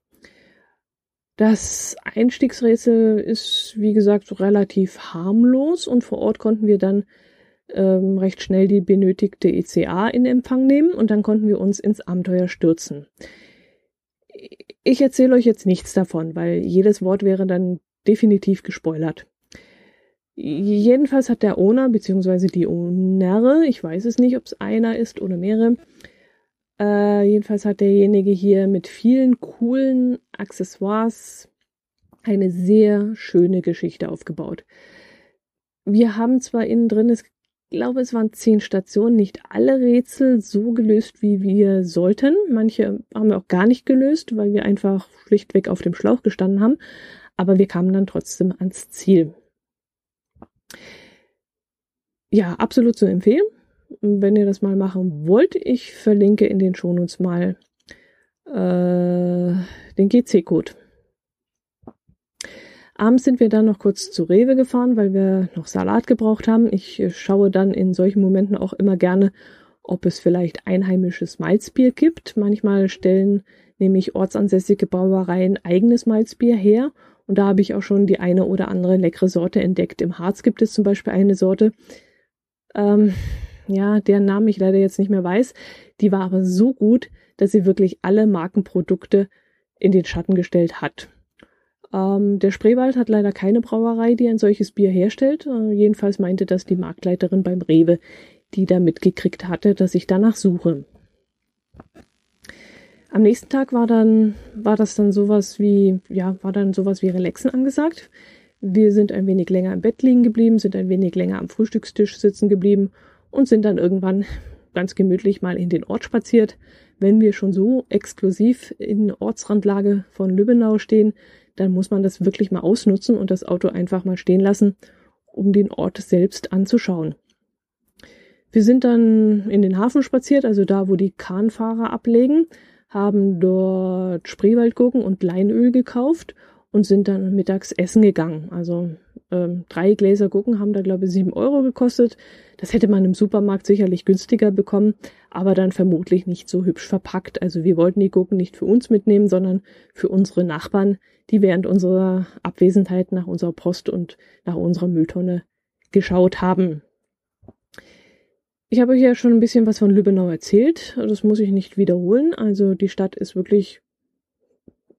Das 1.38 1.98
Einstiegsrätsel 2.04 3.20
ist, 3.20 3.74
wie 3.77 3.94
gesagt, 3.94 4.39
relativ 4.39 5.13
harmlos 5.13 5.88
und 5.88 6.04
vor 6.04 6.20
Ort 6.20 6.39
konnten 6.39 6.65
wir 6.65 6.77
dann 6.77 7.04
ähm, 7.74 8.18
recht 8.18 8.42
schnell 8.42 8.68
die 8.68 8.80
benötigte 8.80 9.50
ECA 9.50 10.08
in 10.08 10.25
Empfang 10.25 10.65
nehmen 10.65 10.92
und 10.92 11.12
dann 11.12 11.24
konnten 11.24 11.48
wir 11.48 11.60
uns 11.60 11.80
ins 11.80 12.00
Abenteuer 12.00 12.48
stürzen. 12.48 13.08
Ich 14.84 15.01
erzähle 15.01 15.36
euch 15.36 15.46
jetzt 15.46 15.65
nichts 15.65 15.94
davon, 15.94 16.36
weil 16.36 16.60
jedes 16.60 17.01
Wort 17.01 17.24
wäre 17.24 17.46
dann 17.46 17.80
definitiv 18.08 18.63
gespoilert. 18.63 19.25
Jedenfalls 20.36 21.30
hat 21.30 21.44
der 21.44 21.58
Owner 21.58 21.89
bzw. 21.89 22.48
die 22.48 22.68
Owner, 22.68 23.63
ich 23.63 23.84
weiß 23.84 24.06
es 24.06 24.20
nicht, 24.20 24.38
ob 24.38 24.46
es 24.46 24.60
einer 24.60 24.98
ist 24.98 25.22
oder 25.22 25.38
mehrere, 25.38 25.77
äh, 26.79 27.24
jedenfalls 27.24 27.65
hat 27.65 27.79
derjenige 27.79 28.32
hier 28.32 28.67
mit 28.67 28.88
vielen 28.88 29.39
coolen 29.39 30.20
Accessoires 30.38 31.50
eine 32.24 32.50
sehr 32.50 33.15
schöne 33.15 33.62
Geschichte 33.62 34.10
aufgebaut. 34.10 34.65
Wir 35.86 36.17
haben 36.17 36.41
zwar 36.41 36.65
innen 36.65 36.89
drin, 36.89 37.10
ich 37.10 37.24
glaube, 37.70 38.01
es 38.01 38.13
waren 38.13 38.34
zehn 38.34 38.60
Stationen, 38.60 39.15
nicht 39.15 39.39
alle 39.50 39.79
Rätsel 39.79 40.41
so 40.41 40.72
gelöst, 40.72 41.22
wie 41.22 41.41
wir 41.41 41.84
sollten. 41.84 42.36
Manche 42.50 43.00
haben 43.13 43.29
wir 43.29 43.38
auch 43.38 43.48
gar 43.48 43.67
nicht 43.67 43.86
gelöst, 43.86 44.36
weil 44.36 44.51
wir 44.51 44.63
einfach 44.63 45.08
schlichtweg 45.27 45.67
auf 45.67 45.82
dem 45.82 45.94
Schlauch 45.94 46.24
gestanden 46.24 46.62
haben. 46.62 46.77
Aber 47.38 47.58
wir 47.58 47.67
kamen 47.67 47.94
dann 47.94 48.08
trotzdem 48.08 48.53
ans 48.58 48.89
Ziel. 48.89 49.34
Ja, 52.32 52.53
absolut 52.55 52.98
zu 52.98 53.05
empfehlen 53.05 53.46
wenn 54.01 54.36
ihr 54.36 54.46
das 54.46 54.62
mal 54.62 54.75
machen 54.75 55.27
wollt, 55.27 55.56
ich 55.56 55.94
verlinke 55.94 56.46
in 56.46 56.60
den 56.60 56.75
Shownotes 56.75 57.20
mal 57.20 57.58
äh, 58.46 59.54
den 59.98 60.10
GC-Code. 60.10 60.74
Abends 62.98 63.25
sind 63.25 63.42
wir 63.42 63.50
dann 63.50 63.65
noch 63.65 63.80
kurz 63.80 64.12
zu 64.12 64.24
Rewe 64.24 64.56
gefahren, 64.56 64.96
weil 64.96 65.13
wir 65.13 65.50
noch 65.56 65.68
Salat 65.68 66.08
gebraucht 66.08 66.48
haben. 66.48 66.72
Ich 66.72 67.04
schaue 67.10 67.51
dann 67.51 67.74
in 67.74 67.94
solchen 67.94 68.22
Momenten 68.22 68.56
auch 68.56 68.72
immer 68.72 68.96
gerne, 68.96 69.34
ob 69.84 70.06
es 70.06 70.20
vielleicht 70.20 70.65
einheimisches 70.65 71.38
Malzbier 71.38 71.92
gibt. 71.92 72.38
Manchmal 72.38 72.88
stellen 72.88 73.44
nämlich 73.80 74.15
ortsansässige 74.15 74.88
Brauereien 74.88 75.60
eigenes 75.63 76.06
Malzbier 76.06 76.56
her. 76.56 76.94
Und 77.27 77.38
da 77.38 77.48
habe 77.48 77.62
ich 77.62 77.74
auch 77.74 77.82
schon 77.82 78.08
die 78.08 78.20
eine 78.20 78.46
oder 78.46 78.70
andere 78.70 78.96
leckere 78.96 79.27
Sorte 79.27 79.62
entdeckt. 79.62 80.01
Im 80.01 80.18
Harz 80.18 80.42
gibt 80.42 80.62
es 80.62 80.72
zum 80.72 80.86
Beispiel 80.86 81.12
eine 81.12 81.36
Sorte. 81.36 81.74
Ähm, 82.75 83.13
ja, 83.68 84.00
deren 84.00 84.26
Namen 84.26 84.48
ich 84.48 84.58
leider 84.58 84.78
jetzt 84.78 85.00
nicht 85.00 85.10
mehr 85.10 85.24
weiß. 85.24 85.54
Die 86.02 86.12
war 86.12 86.22
aber 86.22 86.44
so 86.44 86.74
gut, 86.74 87.10
dass 87.38 87.52
sie 87.52 87.66
wirklich 87.66 88.00
alle 88.02 88.28
Markenprodukte 88.28 89.30
in 89.80 89.92
den 89.92 90.06
Schatten 90.06 90.36
gestellt 90.36 90.82
hat. 90.82 91.10
Ähm, 91.94 92.40
der 92.40 92.52
Spreewald 92.52 92.96
hat 92.98 93.10
leider 93.10 93.32
keine 93.32 93.62
Brauerei, 93.62 94.16
die 94.16 94.28
ein 94.28 94.38
solches 94.38 94.72
Bier 94.72 94.90
herstellt. 94.90 95.46
Äh, 95.46 95.72
jedenfalls 95.72 96.20
meinte 96.20 96.46
das 96.46 96.66
die 96.66 96.76
Marktleiterin 96.76 97.44
beim 97.44 97.62
Rewe, 97.62 98.00
die 98.54 98.66
da 98.66 98.80
mitgekriegt 98.80 99.48
hatte, 99.48 99.76
dass 99.76 99.96
ich 99.96 100.08
danach 100.08 100.36
suche. 100.36 100.86
Am 103.12 103.22
nächsten 103.22 103.50
Tag 103.50 103.72
war 103.72 103.88
dann, 103.88 104.36
war 104.56 104.76
das 104.76 104.96
dann 104.96 105.12
sowas 105.12 105.60
wie, 105.60 106.00
ja, 106.10 106.38
war 106.42 106.52
dann 106.52 106.74
sowas 106.74 107.02
wie 107.02 107.10
Relaxen 107.10 107.50
angesagt. 107.50 108.10
Wir 108.60 108.92
sind 108.92 109.12
ein 109.12 109.28
wenig 109.28 109.50
länger 109.50 109.74
im 109.74 109.82
Bett 109.82 110.02
liegen 110.02 110.24
geblieben, 110.24 110.60
sind 110.60 110.76
ein 110.76 110.90
wenig 110.90 111.16
länger 111.16 111.40
am 111.40 111.50
Frühstückstisch 111.50 112.18
sitzen 112.18 112.50
geblieben 112.50 112.92
und 113.36 113.48
sind 113.48 113.63
dann 113.65 113.77
irgendwann 113.77 114.25
ganz 114.74 114.96
gemütlich 114.96 115.42
mal 115.42 115.58
in 115.58 115.70
den 115.70 115.84
Ort 115.84 116.04
spaziert. 116.04 116.58
Wenn 117.00 117.20
wir 117.20 117.34
schon 117.34 117.54
so 117.54 117.86
exklusiv 117.89 118.74
in 118.77 119.12
Ortsrandlage 119.12 120.06
von 120.12 120.30
Lübbenau 120.30 120.77
stehen, 120.77 121.13
dann 121.56 121.72
muss 121.72 121.92
man 121.92 122.04
das 122.04 122.24
wirklich 122.24 122.51
mal 122.51 122.62
ausnutzen 122.62 123.18
und 123.18 123.32
das 123.32 123.44
Auto 123.44 123.70
einfach 123.70 124.06
mal 124.06 124.18
stehen 124.18 124.39
lassen, 124.39 124.75
um 125.31 125.53
den 125.53 125.72
Ort 125.72 125.98
selbst 125.98 126.53
anzuschauen. 126.53 127.16
Wir 128.51 128.64
sind 128.64 128.83
dann 128.83 129.50
in 129.50 129.62
den 129.62 129.77
Hafen 129.77 130.01
spaziert, 130.01 130.46
also 130.46 130.64
da, 130.64 130.88
wo 130.88 130.96
die 130.96 131.12
Kahnfahrer 131.12 131.92
ablegen, 131.92 132.48
haben 132.90 133.40
dort 133.42 134.27
Spreewaldgurken 134.29 135.03
und 135.03 135.24
Leinöl 135.24 135.72
gekauft 135.72 136.36
und 136.75 136.85
sind 136.85 137.07
dann 137.07 137.33
mittags 137.33 137.72
essen 137.72 138.01
gegangen. 138.01 138.50
Also 138.51 138.90
ähm, 139.31 139.64
drei 139.70 139.94
Gläser 139.94 140.27
Gurken 140.27 140.59
haben 140.59 140.74
da, 140.74 140.81
glaube 140.81 141.05
ich, 141.05 141.11
sieben 141.11 141.31
Euro 141.31 141.61
gekostet. 141.61 142.18
Das 142.57 142.74
hätte 142.74 142.90
man 142.90 143.05
im 143.05 143.14
Supermarkt 143.14 143.66
sicherlich 143.66 144.03
günstiger 144.03 144.51
bekommen, 144.51 144.96
aber 145.29 145.53
dann 145.53 145.72
vermutlich 145.72 146.27
nicht 146.27 146.50
so 146.50 146.66
hübsch 146.66 146.85
verpackt. 146.85 147.42
Also 147.42 147.64
wir 147.64 147.77
wollten 147.77 148.01
die 148.01 148.11
Gurken 148.11 148.35
nicht 148.35 148.57
für 148.57 148.66
uns 148.66 148.90
mitnehmen, 148.90 149.29
sondern 149.29 149.61
für 149.94 150.09
unsere 150.09 150.44
Nachbarn, 150.44 150.98
die 151.29 151.42
während 151.42 151.66
unserer 151.66 152.27
Abwesenheit 152.44 153.14
nach 153.14 153.25
unserer 153.25 153.53
Post 153.53 153.88
und 153.88 154.18
nach 154.44 154.55
unserer 154.55 154.90
Mülltonne 154.90 155.44
geschaut 155.94 156.42
haben. 156.42 156.81
Ich 158.68 158.81
habe 158.81 158.92
euch 158.92 159.01
ja 159.01 159.16
schon 159.16 159.31
ein 159.31 159.40
bisschen 159.40 159.66
was 159.66 159.79
von 159.79 159.92
Lübbenau 159.92 160.27
erzählt. 160.27 160.98
Das 160.98 161.24
muss 161.24 161.40
ich 161.40 161.51
nicht 161.51 161.77
wiederholen. 161.77 162.33
Also 162.33 162.74
die 162.74 162.90
Stadt 162.90 163.16
ist 163.16 163.33
wirklich 163.33 163.81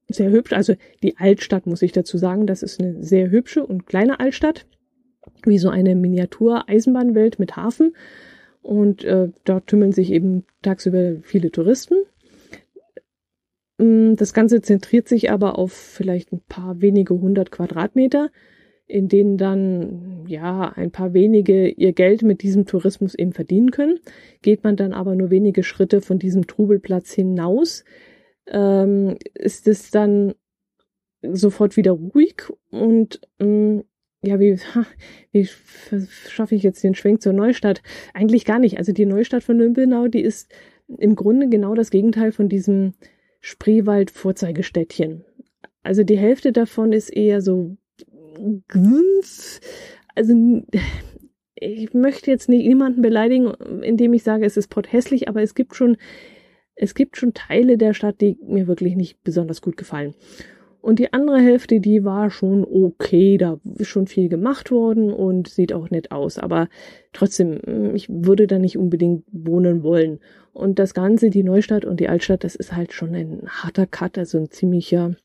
sehr 0.07 0.31
hübsch. 0.31 0.53
Also 0.53 0.75
die 1.03 1.17
Altstadt 1.17 1.65
muss 1.65 1.81
ich 1.81 1.91
dazu 1.91 2.17
sagen, 2.17 2.47
das 2.47 2.63
ist 2.63 2.79
eine 2.79 3.03
sehr 3.03 3.29
hübsche 3.29 3.65
und 3.65 3.85
kleine 3.85 4.19
Altstadt, 4.19 4.65
wie 5.43 5.57
so 5.57 5.69
eine 5.69 5.95
Miniatur-Eisenbahnwelt 5.95 7.39
mit 7.39 7.55
Hafen. 7.55 7.95
Und 8.61 9.03
äh, 9.03 9.29
dort 9.45 9.67
tümmeln 9.67 9.93
sich 9.93 10.11
eben 10.11 10.43
tagsüber 10.61 11.17
viele 11.21 11.51
Touristen. 11.51 11.95
Mm, 13.77 14.15
das 14.15 14.33
Ganze 14.33 14.61
zentriert 14.61 15.07
sich 15.07 15.31
aber 15.31 15.57
auf 15.57 15.71
vielleicht 15.71 16.33
ein 16.33 16.41
paar 16.47 16.81
wenige 16.81 17.13
hundert 17.13 17.51
Quadratmeter, 17.51 18.29
in 18.87 19.07
denen 19.07 19.37
dann 19.37 20.25
ja 20.27 20.71
ein 20.75 20.91
paar 20.91 21.13
wenige 21.13 21.67
ihr 21.69 21.93
Geld 21.93 22.23
mit 22.23 22.41
diesem 22.41 22.65
Tourismus 22.65 23.15
eben 23.15 23.33
verdienen 23.33 23.71
können. 23.71 23.99
Geht 24.41 24.63
man 24.63 24.75
dann 24.75 24.93
aber 24.93 25.15
nur 25.15 25.29
wenige 25.29 25.63
Schritte 25.63 26.01
von 26.01 26.19
diesem 26.19 26.47
Trubelplatz 26.47 27.11
hinaus, 27.11 27.83
ähm, 28.49 29.17
ist 29.33 29.67
es 29.67 29.91
dann 29.91 30.33
sofort 31.21 31.77
wieder 31.77 31.91
ruhig 31.91 32.43
und 32.69 33.21
ähm, 33.39 33.83
ja, 34.23 34.39
wie, 34.39 34.59
wie 35.31 35.45
schaffe 35.45 36.55
ich 36.55 36.63
jetzt 36.63 36.83
den 36.83 36.95
Schwenk 36.95 37.21
zur 37.21 37.33
Neustadt? 37.33 37.81
Eigentlich 38.13 38.45
gar 38.45 38.59
nicht. 38.59 38.77
Also 38.77 38.91
die 38.91 39.05
Neustadt 39.05 39.43
von 39.43 39.57
Nürnberg, 39.57 40.11
die 40.11 40.21
ist 40.21 40.51
im 40.97 41.15
Grunde 41.15 41.49
genau 41.49 41.75
das 41.75 41.89
Gegenteil 41.89 42.31
von 42.31 42.49
diesem 42.49 42.93
Spreewald-Vorzeigestädtchen. 43.41 45.23
Also 45.83 46.03
die 46.03 46.17
Hälfte 46.17 46.51
davon 46.51 46.91
ist 46.93 47.09
eher 47.09 47.41
so, 47.41 47.77
also 50.15 50.63
ich 51.55 51.93
möchte 51.93 52.31
jetzt 52.31 52.49
nicht 52.49 52.67
niemanden 52.67 53.01
beleidigen, 53.01 53.53
indem 53.81 54.13
ich 54.13 54.23
sage, 54.23 54.45
es 54.45 54.57
ist 54.57 54.67
potthässlich, 54.67 55.27
aber 55.27 55.41
es 55.41 55.55
gibt 55.55 55.75
schon 55.75 55.97
es 56.77 56.93
gibt 56.93 57.17
schon 57.17 57.33
Teile 57.33 57.77
der 57.77 57.93
Stadt, 57.93 58.21
die 58.21 58.37
mir 58.41 58.67
wirklich 58.67 58.95
nicht 58.95 59.23
besonders 59.23 59.61
gut 59.61 59.77
gefallen. 59.77 60.13
Und 60.79 60.99
die 60.99 61.11
andere 61.11 61.39
Hälfte, 61.39 61.81
die 61.81 62.05
war 62.05 62.29
schon 62.29 62.63
okay, 62.63 63.37
da 63.37 63.59
ist 63.77 63.89
schon 63.89 64.07
viel 64.07 64.29
gemacht 64.29 64.71
worden 64.71 65.11
und 65.11 65.49
sieht 65.49 65.73
auch 65.73 65.89
nett 65.89 66.11
aus. 66.11 66.37
Aber 66.37 66.69
trotzdem, 67.11 67.59
mm, 67.65 67.95
ich 67.95 68.07
würde 68.09 68.47
da 68.47 68.57
nicht 68.57 68.77
unbedingt 68.77 69.25
wohnen 69.31 69.83
wollen. 69.83 70.19
Und 70.53 70.79
das 70.79 70.93
Ganze, 70.93 71.29
die 71.29 71.43
Neustadt 71.43 71.83
und 71.83 71.99
die 71.99 72.07
Altstadt, 72.07 72.43
das 72.43 72.55
ist 72.55 72.73
halt 72.73 72.93
schon 72.93 73.13
ein 73.15 73.41
harter 73.47 73.85
Cut, 73.85 74.17
also 74.17 74.37
ein 74.37 74.49
ziemlicher, 74.49 75.15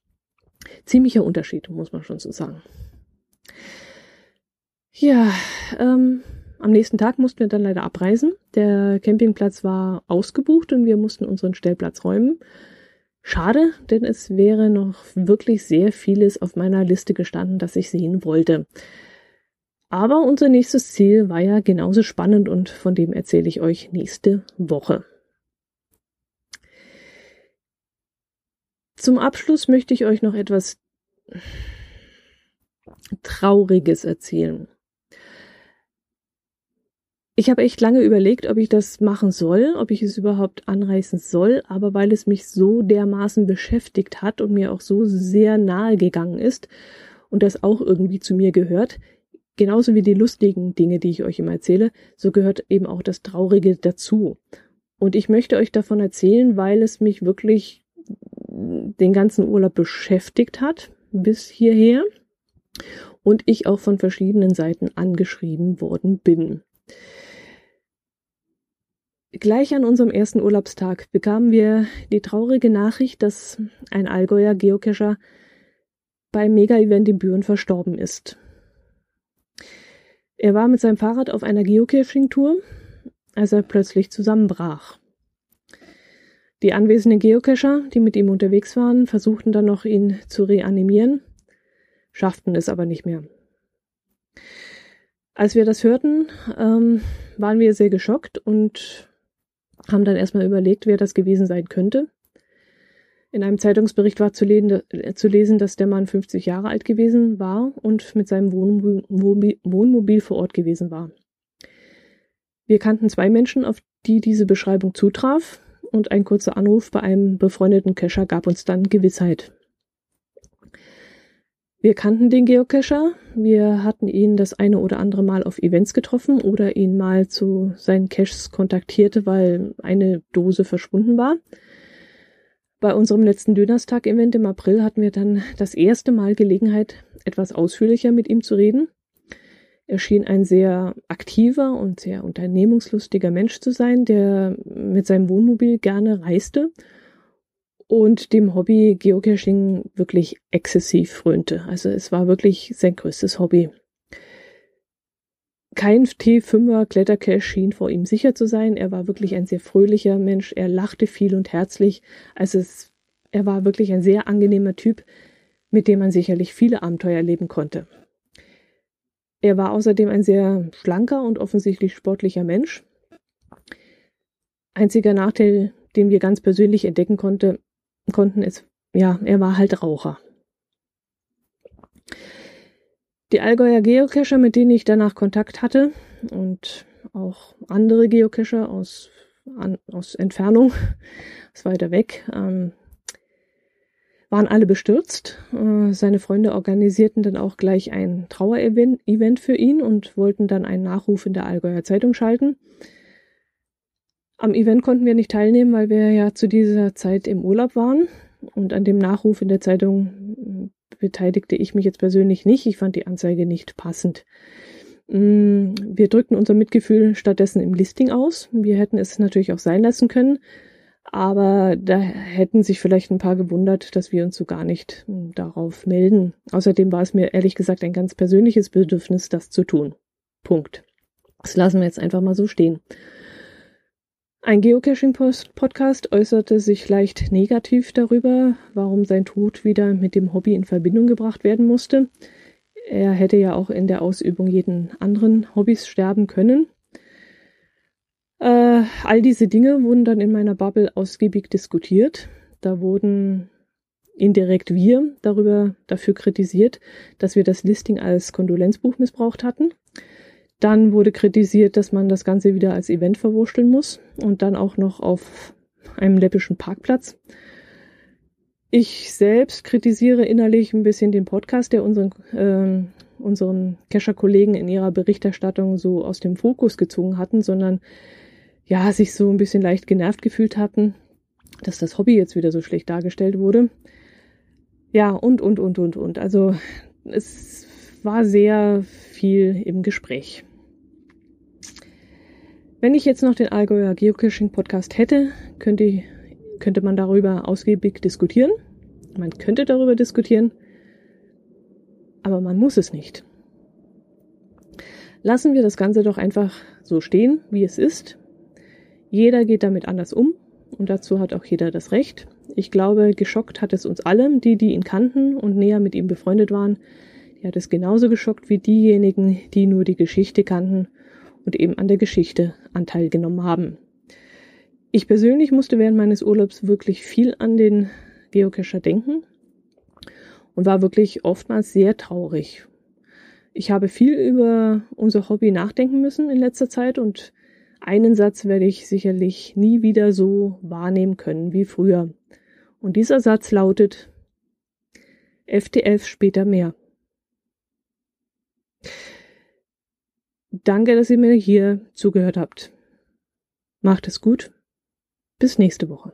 ziemlicher 0.84 1.22
Unterschied, 1.22 1.68
muss 1.68 1.92
man 1.92 2.02
schon 2.02 2.18
so 2.18 2.32
sagen. 2.32 2.62
Ja, 4.94 5.30
ähm, 5.78 6.22
am 6.62 6.70
nächsten 6.70 6.96
Tag 6.96 7.18
mussten 7.18 7.40
wir 7.40 7.48
dann 7.48 7.62
leider 7.62 7.82
abreisen. 7.82 8.34
Der 8.54 9.00
Campingplatz 9.00 9.64
war 9.64 10.04
ausgebucht 10.06 10.72
und 10.72 10.86
wir 10.86 10.96
mussten 10.96 11.24
unseren 11.24 11.54
Stellplatz 11.54 12.04
räumen. 12.04 12.38
Schade, 13.20 13.72
denn 13.90 14.04
es 14.04 14.30
wäre 14.30 14.70
noch 14.70 14.96
wirklich 15.14 15.64
sehr 15.64 15.92
vieles 15.92 16.40
auf 16.40 16.54
meiner 16.56 16.84
Liste 16.84 17.14
gestanden, 17.14 17.58
das 17.58 17.76
ich 17.76 17.90
sehen 17.90 18.24
wollte. 18.24 18.66
Aber 19.88 20.22
unser 20.22 20.48
nächstes 20.48 20.92
Ziel 20.92 21.28
war 21.28 21.40
ja 21.40 21.60
genauso 21.60 22.02
spannend 22.02 22.48
und 22.48 22.68
von 22.68 22.94
dem 22.94 23.12
erzähle 23.12 23.48
ich 23.48 23.60
euch 23.60 23.92
nächste 23.92 24.44
Woche. 24.56 25.04
Zum 28.96 29.18
Abschluss 29.18 29.66
möchte 29.66 29.94
ich 29.94 30.06
euch 30.06 30.22
noch 30.22 30.34
etwas 30.34 30.80
Trauriges 33.22 34.04
erzählen. 34.04 34.68
Ich 37.42 37.50
habe 37.50 37.62
echt 37.62 37.80
lange 37.80 38.02
überlegt, 38.02 38.46
ob 38.46 38.56
ich 38.56 38.68
das 38.68 39.00
machen 39.00 39.32
soll, 39.32 39.74
ob 39.76 39.90
ich 39.90 40.00
es 40.00 40.16
überhaupt 40.16 40.68
anreißen 40.68 41.18
soll, 41.18 41.64
aber 41.66 41.92
weil 41.92 42.12
es 42.12 42.28
mich 42.28 42.46
so 42.46 42.82
dermaßen 42.82 43.48
beschäftigt 43.48 44.22
hat 44.22 44.40
und 44.40 44.52
mir 44.52 44.70
auch 44.70 44.80
so 44.80 45.04
sehr 45.04 45.58
nahe 45.58 45.96
gegangen 45.96 46.38
ist 46.38 46.68
und 47.30 47.42
das 47.42 47.64
auch 47.64 47.80
irgendwie 47.80 48.20
zu 48.20 48.36
mir 48.36 48.52
gehört, 48.52 49.00
genauso 49.56 49.96
wie 49.96 50.02
die 50.02 50.14
lustigen 50.14 50.76
Dinge, 50.76 51.00
die 51.00 51.10
ich 51.10 51.24
euch 51.24 51.40
immer 51.40 51.50
erzähle, 51.50 51.90
so 52.16 52.30
gehört 52.30 52.64
eben 52.68 52.86
auch 52.86 53.02
das 53.02 53.22
Traurige 53.22 53.74
dazu. 53.74 54.36
Und 55.00 55.16
ich 55.16 55.28
möchte 55.28 55.56
euch 55.56 55.72
davon 55.72 55.98
erzählen, 55.98 56.56
weil 56.56 56.80
es 56.80 57.00
mich 57.00 57.22
wirklich 57.22 57.84
den 58.46 59.12
ganzen 59.12 59.48
Urlaub 59.48 59.74
beschäftigt 59.74 60.60
hat 60.60 60.92
bis 61.10 61.48
hierher 61.48 62.04
und 63.24 63.42
ich 63.46 63.66
auch 63.66 63.80
von 63.80 63.98
verschiedenen 63.98 64.54
Seiten 64.54 64.90
angeschrieben 64.94 65.80
worden 65.80 66.20
bin. 66.20 66.62
Gleich 69.32 69.74
an 69.74 69.86
unserem 69.86 70.10
ersten 70.10 70.42
Urlaubstag 70.42 71.10
bekamen 71.10 71.50
wir 71.50 71.86
die 72.12 72.20
traurige 72.20 72.68
Nachricht, 72.68 73.22
dass 73.22 73.60
ein 73.90 74.06
Allgäuer 74.06 74.54
Geocacher 74.54 75.16
beim 76.32 76.52
Mega-Event 76.52 77.08
in 77.08 77.18
Büren 77.18 77.42
verstorben 77.42 77.96
ist. 77.98 78.38
Er 80.36 80.52
war 80.52 80.68
mit 80.68 80.80
seinem 80.80 80.98
Fahrrad 80.98 81.30
auf 81.30 81.42
einer 81.44 81.62
Geocaching-Tour, 81.62 82.60
als 83.34 83.52
er 83.52 83.62
plötzlich 83.62 84.10
zusammenbrach. 84.10 84.98
Die 86.62 86.74
anwesenden 86.74 87.18
Geocacher, 87.18 87.88
die 87.92 88.00
mit 88.00 88.16
ihm 88.16 88.28
unterwegs 88.28 88.76
waren, 88.76 89.06
versuchten 89.06 89.50
dann 89.50 89.64
noch, 89.64 89.86
ihn 89.86 90.20
zu 90.28 90.44
reanimieren, 90.44 91.22
schafften 92.12 92.54
es 92.54 92.68
aber 92.68 92.84
nicht 92.84 93.06
mehr. 93.06 93.22
Als 95.34 95.54
wir 95.54 95.64
das 95.64 95.82
hörten, 95.84 96.28
ähm, 96.58 97.00
waren 97.38 97.58
wir 97.58 97.72
sehr 97.72 97.88
geschockt 97.88 98.36
und 98.38 99.08
haben 99.92 100.04
dann 100.04 100.16
erstmal 100.16 100.46
überlegt, 100.46 100.86
wer 100.86 100.96
das 100.96 101.14
gewesen 101.14 101.46
sein 101.46 101.68
könnte. 101.68 102.08
In 103.30 103.42
einem 103.42 103.58
Zeitungsbericht 103.58 104.20
war 104.20 104.32
zu, 104.32 104.44
lesen, 104.44 105.58
dass 105.58 105.76
der 105.76 105.86
Mann 105.86 106.06
50 106.06 106.44
Jahre 106.44 106.68
alt 106.68 106.84
gewesen 106.84 107.38
war 107.38 107.72
und 107.76 108.14
mit 108.14 108.28
seinem 108.28 108.52
Wohnmobil, 108.52 109.58
Wohnmobil 109.62 110.20
vor 110.20 110.36
Ort 110.36 110.52
gewesen 110.52 110.90
war. 110.90 111.10
Wir 112.66 112.78
kannten 112.78 113.08
zwei 113.08 113.30
Menschen, 113.30 113.64
auf 113.64 113.78
die 114.06 114.20
diese 114.20 114.44
Beschreibung 114.44 114.94
zutraf, 114.94 115.60
und 115.90 116.10
ein 116.10 116.24
kurzer 116.24 116.56
Anruf 116.56 116.90
bei 116.90 117.00
einem 117.00 117.36
befreundeten 117.36 117.94
Cacher 117.94 118.24
gab 118.26 118.46
uns 118.46 118.64
dann 118.64 118.84
Gewissheit. 118.84 119.52
Wir 121.82 121.94
kannten 121.94 122.30
den 122.30 122.46
Geocacher, 122.46 123.14
wir 123.34 123.82
hatten 123.82 124.06
ihn 124.06 124.36
das 124.36 124.54
eine 124.54 124.78
oder 124.78 125.00
andere 125.00 125.24
Mal 125.24 125.42
auf 125.42 125.58
Events 125.58 125.94
getroffen 125.94 126.40
oder 126.40 126.76
ihn 126.76 126.96
mal 126.96 127.26
zu 127.26 127.72
seinen 127.74 128.08
Caches 128.08 128.52
kontaktierte, 128.52 129.26
weil 129.26 129.74
eine 129.82 130.22
Dose 130.32 130.62
verschwunden 130.62 131.18
war. 131.18 131.38
Bei 132.78 132.94
unserem 132.94 133.24
letzten 133.24 133.56
Dönerstag-Event 133.56 134.36
im 134.36 134.46
April 134.46 134.84
hatten 134.84 135.02
wir 135.02 135.10
dann 135.10 135.42
das 135.56 135.74
erste 135.74 136.12
Mal 136.12 136.36
Gelegenheit, 136.36 137.04
etwas 137.24 137.50
ausführlicher 137.50 138.12
mit 138.12 138.30
ihm 138.30 138.42
zu 138.42 138.54
reden. 138.54 138.86
Er 139.88 139.98
schien 139.98 140.24
ein 140.24 140.44
sehr 140.44 140.94
aktiver 141.08 141.76
und 141.76 141.98
sehr 141.98 142.22
unternehmungslustiger 142.22 143.32
Mensch 143.32 143.58
zu 143.58 143.72
sein, 143.72 144.04
der 144.04 144.56
mit 144.64 145.08
seinem 145.08 145.28
Wohnmobil 145.28 145.78
gerne 145.78 146.24
reiste 146.24 146.70
und 147.92 148.32
dem 148.32 148.54
Hobby 148.54 148.96
Geocaching 148.98 149.90
wirklich 149.94 150.38
exzessiv 150.50 151.12
frönte. 151.12 151.66
Also 151.68 151.90
es 151.90 152.10
war 152.10 152.26
wirklich 152.26 152.72
sein 152.74 152.96
größtes 152.96 153.38
Hobby. 153.38 153.68
Kein 155.74 156.06
T5er 156.06 156.86
Klettercache 156.86 157.42
schien 157.42 157.72
vor 157.72 157.90
ihm 157.90 158.06
sicher 158.06 158.34
zu 158.34 158.46
sein. 158.46 158.78
Er 158.78 158.90
war 158.92 159.08
wirklich 159.08 159.34
ein 159.34 159.44
sehr 159.44 159.60
fröhlicher 159.60 160.18
Mensch. 160.18 160.54
Er 160.56 160.68
lachte 160.68 161.06
viel 161.06 161.34
und 161.34 161.52
herzlich. 161.52 162.00
Also 162.34 162.60
es, 162.60 162.94
er 163.30 163.44
war 163.44 163.66
wirklich 163.66 163.92
ein 163.92 164.00
sehr 164.00 164.26
angenehmer 164.26 164.74
Typ, 164.74 165.04
mit 165.70 165.86
dem 165.86 165.98
man 165.98 166.12
sicherlich 166.12 166.54
viele 166.54 166.82
Abenteuer 166.82 167.18
erleben 167.18 167.48
konnte. 167.48 167.86
Er 169.42 169.58
war 169.58 169.70
außerdem 169.70 170.08
ein 170.08 170.22
sehr 170.22 170.70
schlanker 170.72 171.22
und 171.24 171.38
offensichtlich 171.38 171.92
sportlicher 171.92 172.42
Mensch. 172.42 172.84
Einziger 174.72 175.12
Nachteil, 175.12 175.74
den 175.94 176.08
wir 176.08 176.20
ganz 176.20 176.40
persönlich 176.40 176.86
entdecken 176.86 177.18
konnte, 177.18 177.58
konnten, 178.10 178.42
es, 178.42 178.64
ja, 178.92 179.18
er 179.24 179.40
war 179.40 179.56
halt 179.56 179.82
Raucher. 179.82 180.18
Die 183.32 183.40
Allgäuer 183.40 183.80
Geocacher, 183.80 184.36
mit 184.36 184.56
denen 184.56 184.70
ich 184.70 184.84
danach 184.84 185.14
Kontakt 185.14 185.62
hatte 185.62 185.92
und 186.30 186.84
auch 187.12 187.54
andere 187.68 188.08
Geocacher 188.08 188.68
aus, 188.68 189.10
an, 189.56 189.78
aus 189.90 190.14
Entfernung, 190.14 190.72
aus 191.54 191.64
weiter 191.64 191.90
weg, 191.90 192.24
ähm, 192.32 192.72
waren 194.28 194.48
alle 194.48 194.66
bestürzt. 194.66 195.38
Äh, 195.52 195.92
seine 195.92 196.18
Freunde 196.18 196.52
organisierten 196.52 197.22
dann 197.22 197.36
auch 197.36 197.56
gleich 197.56 197.92
ein 197.92 198.26
Trauerevent 198.28 199.40
für 199.40 199.54
ihn 199.54 199.80
und 199.80 200.16
wollten 200.16 200.46
dann 200.46 200.64
einen 200.64 200.82
Nachruf 200.82 201.24
in 201.26 201.32
der 201.32 201.46
Allgäuer 201.46 201.84
Zeitung 201.84 202.14
schalten. 202.14 202.56
Am 204.42 204.54
Event 204.54 204.82
konnten 204.82 205.06
wir 205.06 205.14
nicht 205.14 205.30
teilnehmen, 205.30 205.72
weil 205.72 205.88
wir 205.88 206.10
ja 206.10 206.34
zu 206.34 206.48
dieser 206.48 206.96
Zeit 206.96 207.28
im 207.28 207.44
Urlaub 207.44 207.76
waren. 207.76 208.08
Und 208.56 208.72
an 208.72 208.82
dem 208.82 208.98
Nachruf 208.98 209.40
in 209.40 209.46
der 209.46 209.60
Zeitung 209.60 210.72
beteiligte 210.98 211.54
ich 211.54 211.76
mich 211.76 211.84
jetzt 211.84 212.00
persönlich 212.00 212.44
nicht. 212.44 212.66
Ich 212.66 212.76
fand 212.76 212.96
die 212.96 213.06
Anzeige 213.06 213.46
nicht 213.46 213.76
passend. 213.76 214.24
Mm, 215.06 215.74
wir 215.84 216.08
drückten 216.08 216.36
unser 216.36 216.54
Mitgefühl 216.54 217.14
stattdessen 217.14 217.62
im 217.62 217.72
Listing 217.72 218.10
aus. 218.10 218.48
Wir 218.50 218.76
hätten 218.76 218.98
es 218.98 219.20
natürlich 219.20 219.52
auch 219.52 219.60
sein 219.60 219.80
lassen 219.80 220.08
können. 220.08 220.40
Aber 221.04 221.76
da 221.76 222.00
hätten 222.00 222.64
sich 222.64 222.80
vielleicht 222.80 223.12
ein 223.12 223.18
paar 223.18 223.36
gewundert, 223.36 223.94
dass 223.94 224.10
wir 224.10 224.24
uns 224.24 224.34
so 224.34 224.44
gar 224.44 224.64
nicht 224.64 225.04
darauf 225.06 225.86
melden. 225.86 226.34
Außerdem 226.50 226.90
war 226.90 227.02
es 227.02 227.14
mir 227.14 227.32
ehrlich 227.32 227.54
gesagt 227.54 227.84
ein 227.84 227.92
ganz 227.92 228.16
persönliches 228.16 228.70
Bedürfnis, 228.70 229.28
das 229.28 229.50
zu 229.50 229.62
tun. 229.62 229.94
Punkt. 230.42 230.82
Das 231.42 231.54
lassen 231.54 231.78
wir 231.78 231.86
jetzt 231.86 232.00
einfach 232.00 232.20
mal 232.20 232.34
so 232.34 232.48
stehen. 232.48 232.80
Ein 234.44 234.60
Geocaching-Podcast 234.60 236.10
äußerte 236.10 236.58
sich 236.58 236.88
leicht 236.88 237.30
negativ 237.30 237.92
darüber, 237.92 238.56
warum 238.74 239.04
sein 239.04 239.24
Tod 239.24 239.64
wieder 239.64 239.94
mit 239.94 240.16
dem 240.16 240.32
Hobby 240.32 240.54
in 240.54 240.64
Verbindung 240.64 241.06
gebracht 241.06 241.44
werden 241.44 241.64
musste. 241.64 242.08
Er 242.88 243.12
hätte 243.12 243.36
ja 243.36 243.54
auch 243.54 243.70
in 243.70 243.86
der 243.86 244.02
Ausübung 244.02 244.48
jeden 244.48 244.90
anderen 244.98 245.54
Hobbys 245.54 245.86
sterben 245.86 246.26
können. 246.26 246.66
Äh, 248.40 248.82
all 249.04 249.22
diese 249.22 249.46
Dinge 249.46 249.80
wurden 249.84 250.04
dann 250.04 250.20
in 250.20 250.32
meiner 250.32 250.56
Bubble 250.56 250.90
ausgiebig 250.96 251.48
diskutiert. 251.48 252.28
Da 252.60 252.80
wurden 252.80 253.48
indirekt 254.16 254.74
wir 254.74 255.14
darüber 255.22 255.76
dafür 255.86 256.14
kritisiert, 256.14 256.80
dass 257.18 257.36
wir 257.36 257.44
das 257.44 257.62
Listing 257.62 258.00
als 258.00 258.32
Kondolenzbuch 258.32 258.98
missbraucht 258.98 259.44
hatten. 259.44 259.72
Dann 260.62 260.92
wurde 260.92 261.10
kritisiert, 261.10 261.76
dass 261.76 261.90
man 261.90 262.08
das 262.08 262.24
Ganze 262.24 262.54
wieder 262.54 262.72
als 262.72 262.88
Event 262.88 263.18
verwurschteln 263.18 263.68
muss 263.68 263.98
und 264.22 264.42
dann 264.42 264.54
auch 264.54 264.76
noch 264.76 265.00
auf 265.00 265.54
einem 265.96 266.16
läppischen 266.18 266.56
Parkplatz. 266.56 267.18
Ich 268.70 269.12
selbst 269.12 269.64
kritisiere 269.64 270.24
innerlich 270.24 270.72
ein 270.72 270.84
bisschen 270.84 271.10
den 271.10 271.24
Podcast, 271.24 271.72
der 271.72 271.82
unseren, 271.82 272.10
äh, 272.32 272.84
unseren 273.20 273.76
Kescher-Kollegen 273.90 274.54
in 274.54 274.68
ihrer 274.68 274.92
Berichterstattung 274.92 275.78
so 275.78 276.04
aus 276.04 276.20
dem 276.20 276.36
Fokus 276.36 276.76
gezogen 276.76 277.18
hatten, 277.18 277.42
sondern 277.42 277.80
ja, 278.64 278.92
sich 278.92 279.14
so 279.14 279.30
ein 279.30 279.38
bisschen 279.38 279.62
leicht 279.62 279.88
genervt 279.88 280.22
gefühlt 280.22 280.56
hatten, 280.56 280.94
dass 281.64 281.78
das 281.78 281.98
Hobby 281.98 282.14
jetzt 282.14 282.36
wieder 282.36 282.52
so 282.52 282.62
schlecht 282.62 282.88
dargestellt 282.88 283.36
wurde. 283.36 283.68
Ja, 284.92 285.10
und, 285.10 285.40
und, 285.40 285.58
und, 285.58 285.80
und, 285.80 285.96
und. 285.96 286.20
Also 286.20 286.54
es 287.04 287.66
war 288.04 288.24
sehr 288.24 288.84
viel 288.84 289.60
im 289.66 289.82
Gespräch. 289.82 290.44
Wenn 292.82 292.94
ich 292.94 293.04
jetzt 293.04 293.22
noch 293.22 293.36
den 293.36 293.46
Allgäuer 293.46 293.94
Geocaching 293.94 294.50
Podcast 294.50 294.98
hätte, 294.98 295.28
könnte, 295.60 296.02
könnte 296.58 296.80
man 296.80 296.96
darüber 296.96 297.48
ausgiebig 297.48 298.02
diskutieren. 298.02 298.50
Man 299.16 299.30
könnte 299.30 299.64
darüber 299.64 299.94
diskutieren, 299.94 300.50
aber 302.24 302.40
man 302.40 302.56
muss 302.56 302.78
es 302.78 302.92
nicht. 302.92 303.24
Lassen 305.22 305.54
wir 305.54 305.62
das 305.62 305.76
Ganze 305.76 306.02
doch 306.02 306.18
einfach 306.18 306.56
so 306.82 307.00
stehen, 307.00 307.42
wie 307.52 307.62
es 307.62 307.78
ist. 307.78 308.18
Jeder 309.12 309.44
geht 309.44 309.62
damit 309.62 309.86
anders 309.86 310.12
um 310.12 310.34
und 310.76 310.90
dazu 310.90 311.20
hat 311.20 311.34
auch 311.34 311.44
jeder 311.44 311.70
das 311.70 311.92
Recht. 311.92 312.26
Ich 312.56 312.72
glaube, 312.72 313.12
geschockt 313.12 313.62
hat 313.62 313.72
es 313.72 313.86
uns 313.86 314.00
alle, 314.00 314.40
die, 314.40 314.56
die 314.56 314.72
ihn 314.72 314.82
kannten 314.82 315.36
und 315.36 315.56
näher 315.56 315.78
mit 315.78 315.94
ihm 315.94 316.08
befreundet 316.08 316.50
waren. 316.50 316.80
Die 317.40 317.46
hat 317.46 317.54
es 317.54 317.70
genauso 317.70 318.08
geschockt 318.08 318.48
wie 318.48 318.58
diejenigen, 318.58 319.38
die 319.54 319.68
nur 319.68 319.84
die 319.84 319.94
Geschichte 319.94 320.42
kannten 320.42 320.88
und 321.44 321.56
eben 321.56 321.78
an 321.78 321.88
der 321.88 321.96
Geschichte 321.96 322.54
Anteil 322.72 323.08
genommen 323.08 323.42
haben. 323.42 323.78
Ich 324.90 325.06
persönlich 325.06 325.52
musste 325.52 325.78
während 325.78 325.96
meines 325.96 326.22
Urlaubs 326.22 326.66
wirklich 326.66 327.02
viel 327.02 327.34
an 327.38 327.56
den 327.56 327.90
Geocacher 328.30 328.80
denken 328.80 329.24
und 330.54 330.66
war 330.66 330.82
wirklich 330.82 331.24
oftmals 331.24 331.72
sehr 331.72 331.96
traurig. 331.96 332.66
Ich 333.54 333.70
habe 333.70 333.88
viel 333.88 334.14
über 334.14 334.82
unser 334.96 335.28
Hobby 335.28 335.50
nachdenken 335.50 336.00
müssen 336.00 336.30
in 336.30 336.38
letzter 336.38 336.68
Zeit 336.68 336.98
und 336.98 337.32
einen 337.80 338.14
Satz 338.14 338.44
werde 338.44 338.64
ich 338.64 338.86
sicherlich 338.86 339.56
nie 339.56 339.82
wieder 339.82 340.12
so 340.12 340.58
wahrnehmen 340.62 341.16
können 341.16 341.52
wie 341.52 341.64
früher. 341.64 342.10
Und 342.80 342.96
dieser 342.96 343.20
Satz 343.20 343.50
lautet 343.50 344.10
FTF 345.46 346.06
später 346.06 346.44
mehr. 346.44 346.74
Danke, 350.52 350.94
dass 350.94 351.08
ihr 351.08 351.18
mir 351.18 351.32
hier 351.32 351.80
zugehört 351.94 352.36
habt. 352.36 352.72
Macht 353.80 354.06
es 354.06 354.20
gut. 354.20 354.52
Bis 355.38 355.58
nächste 355.58 355.88
Woche. 355.88 356.12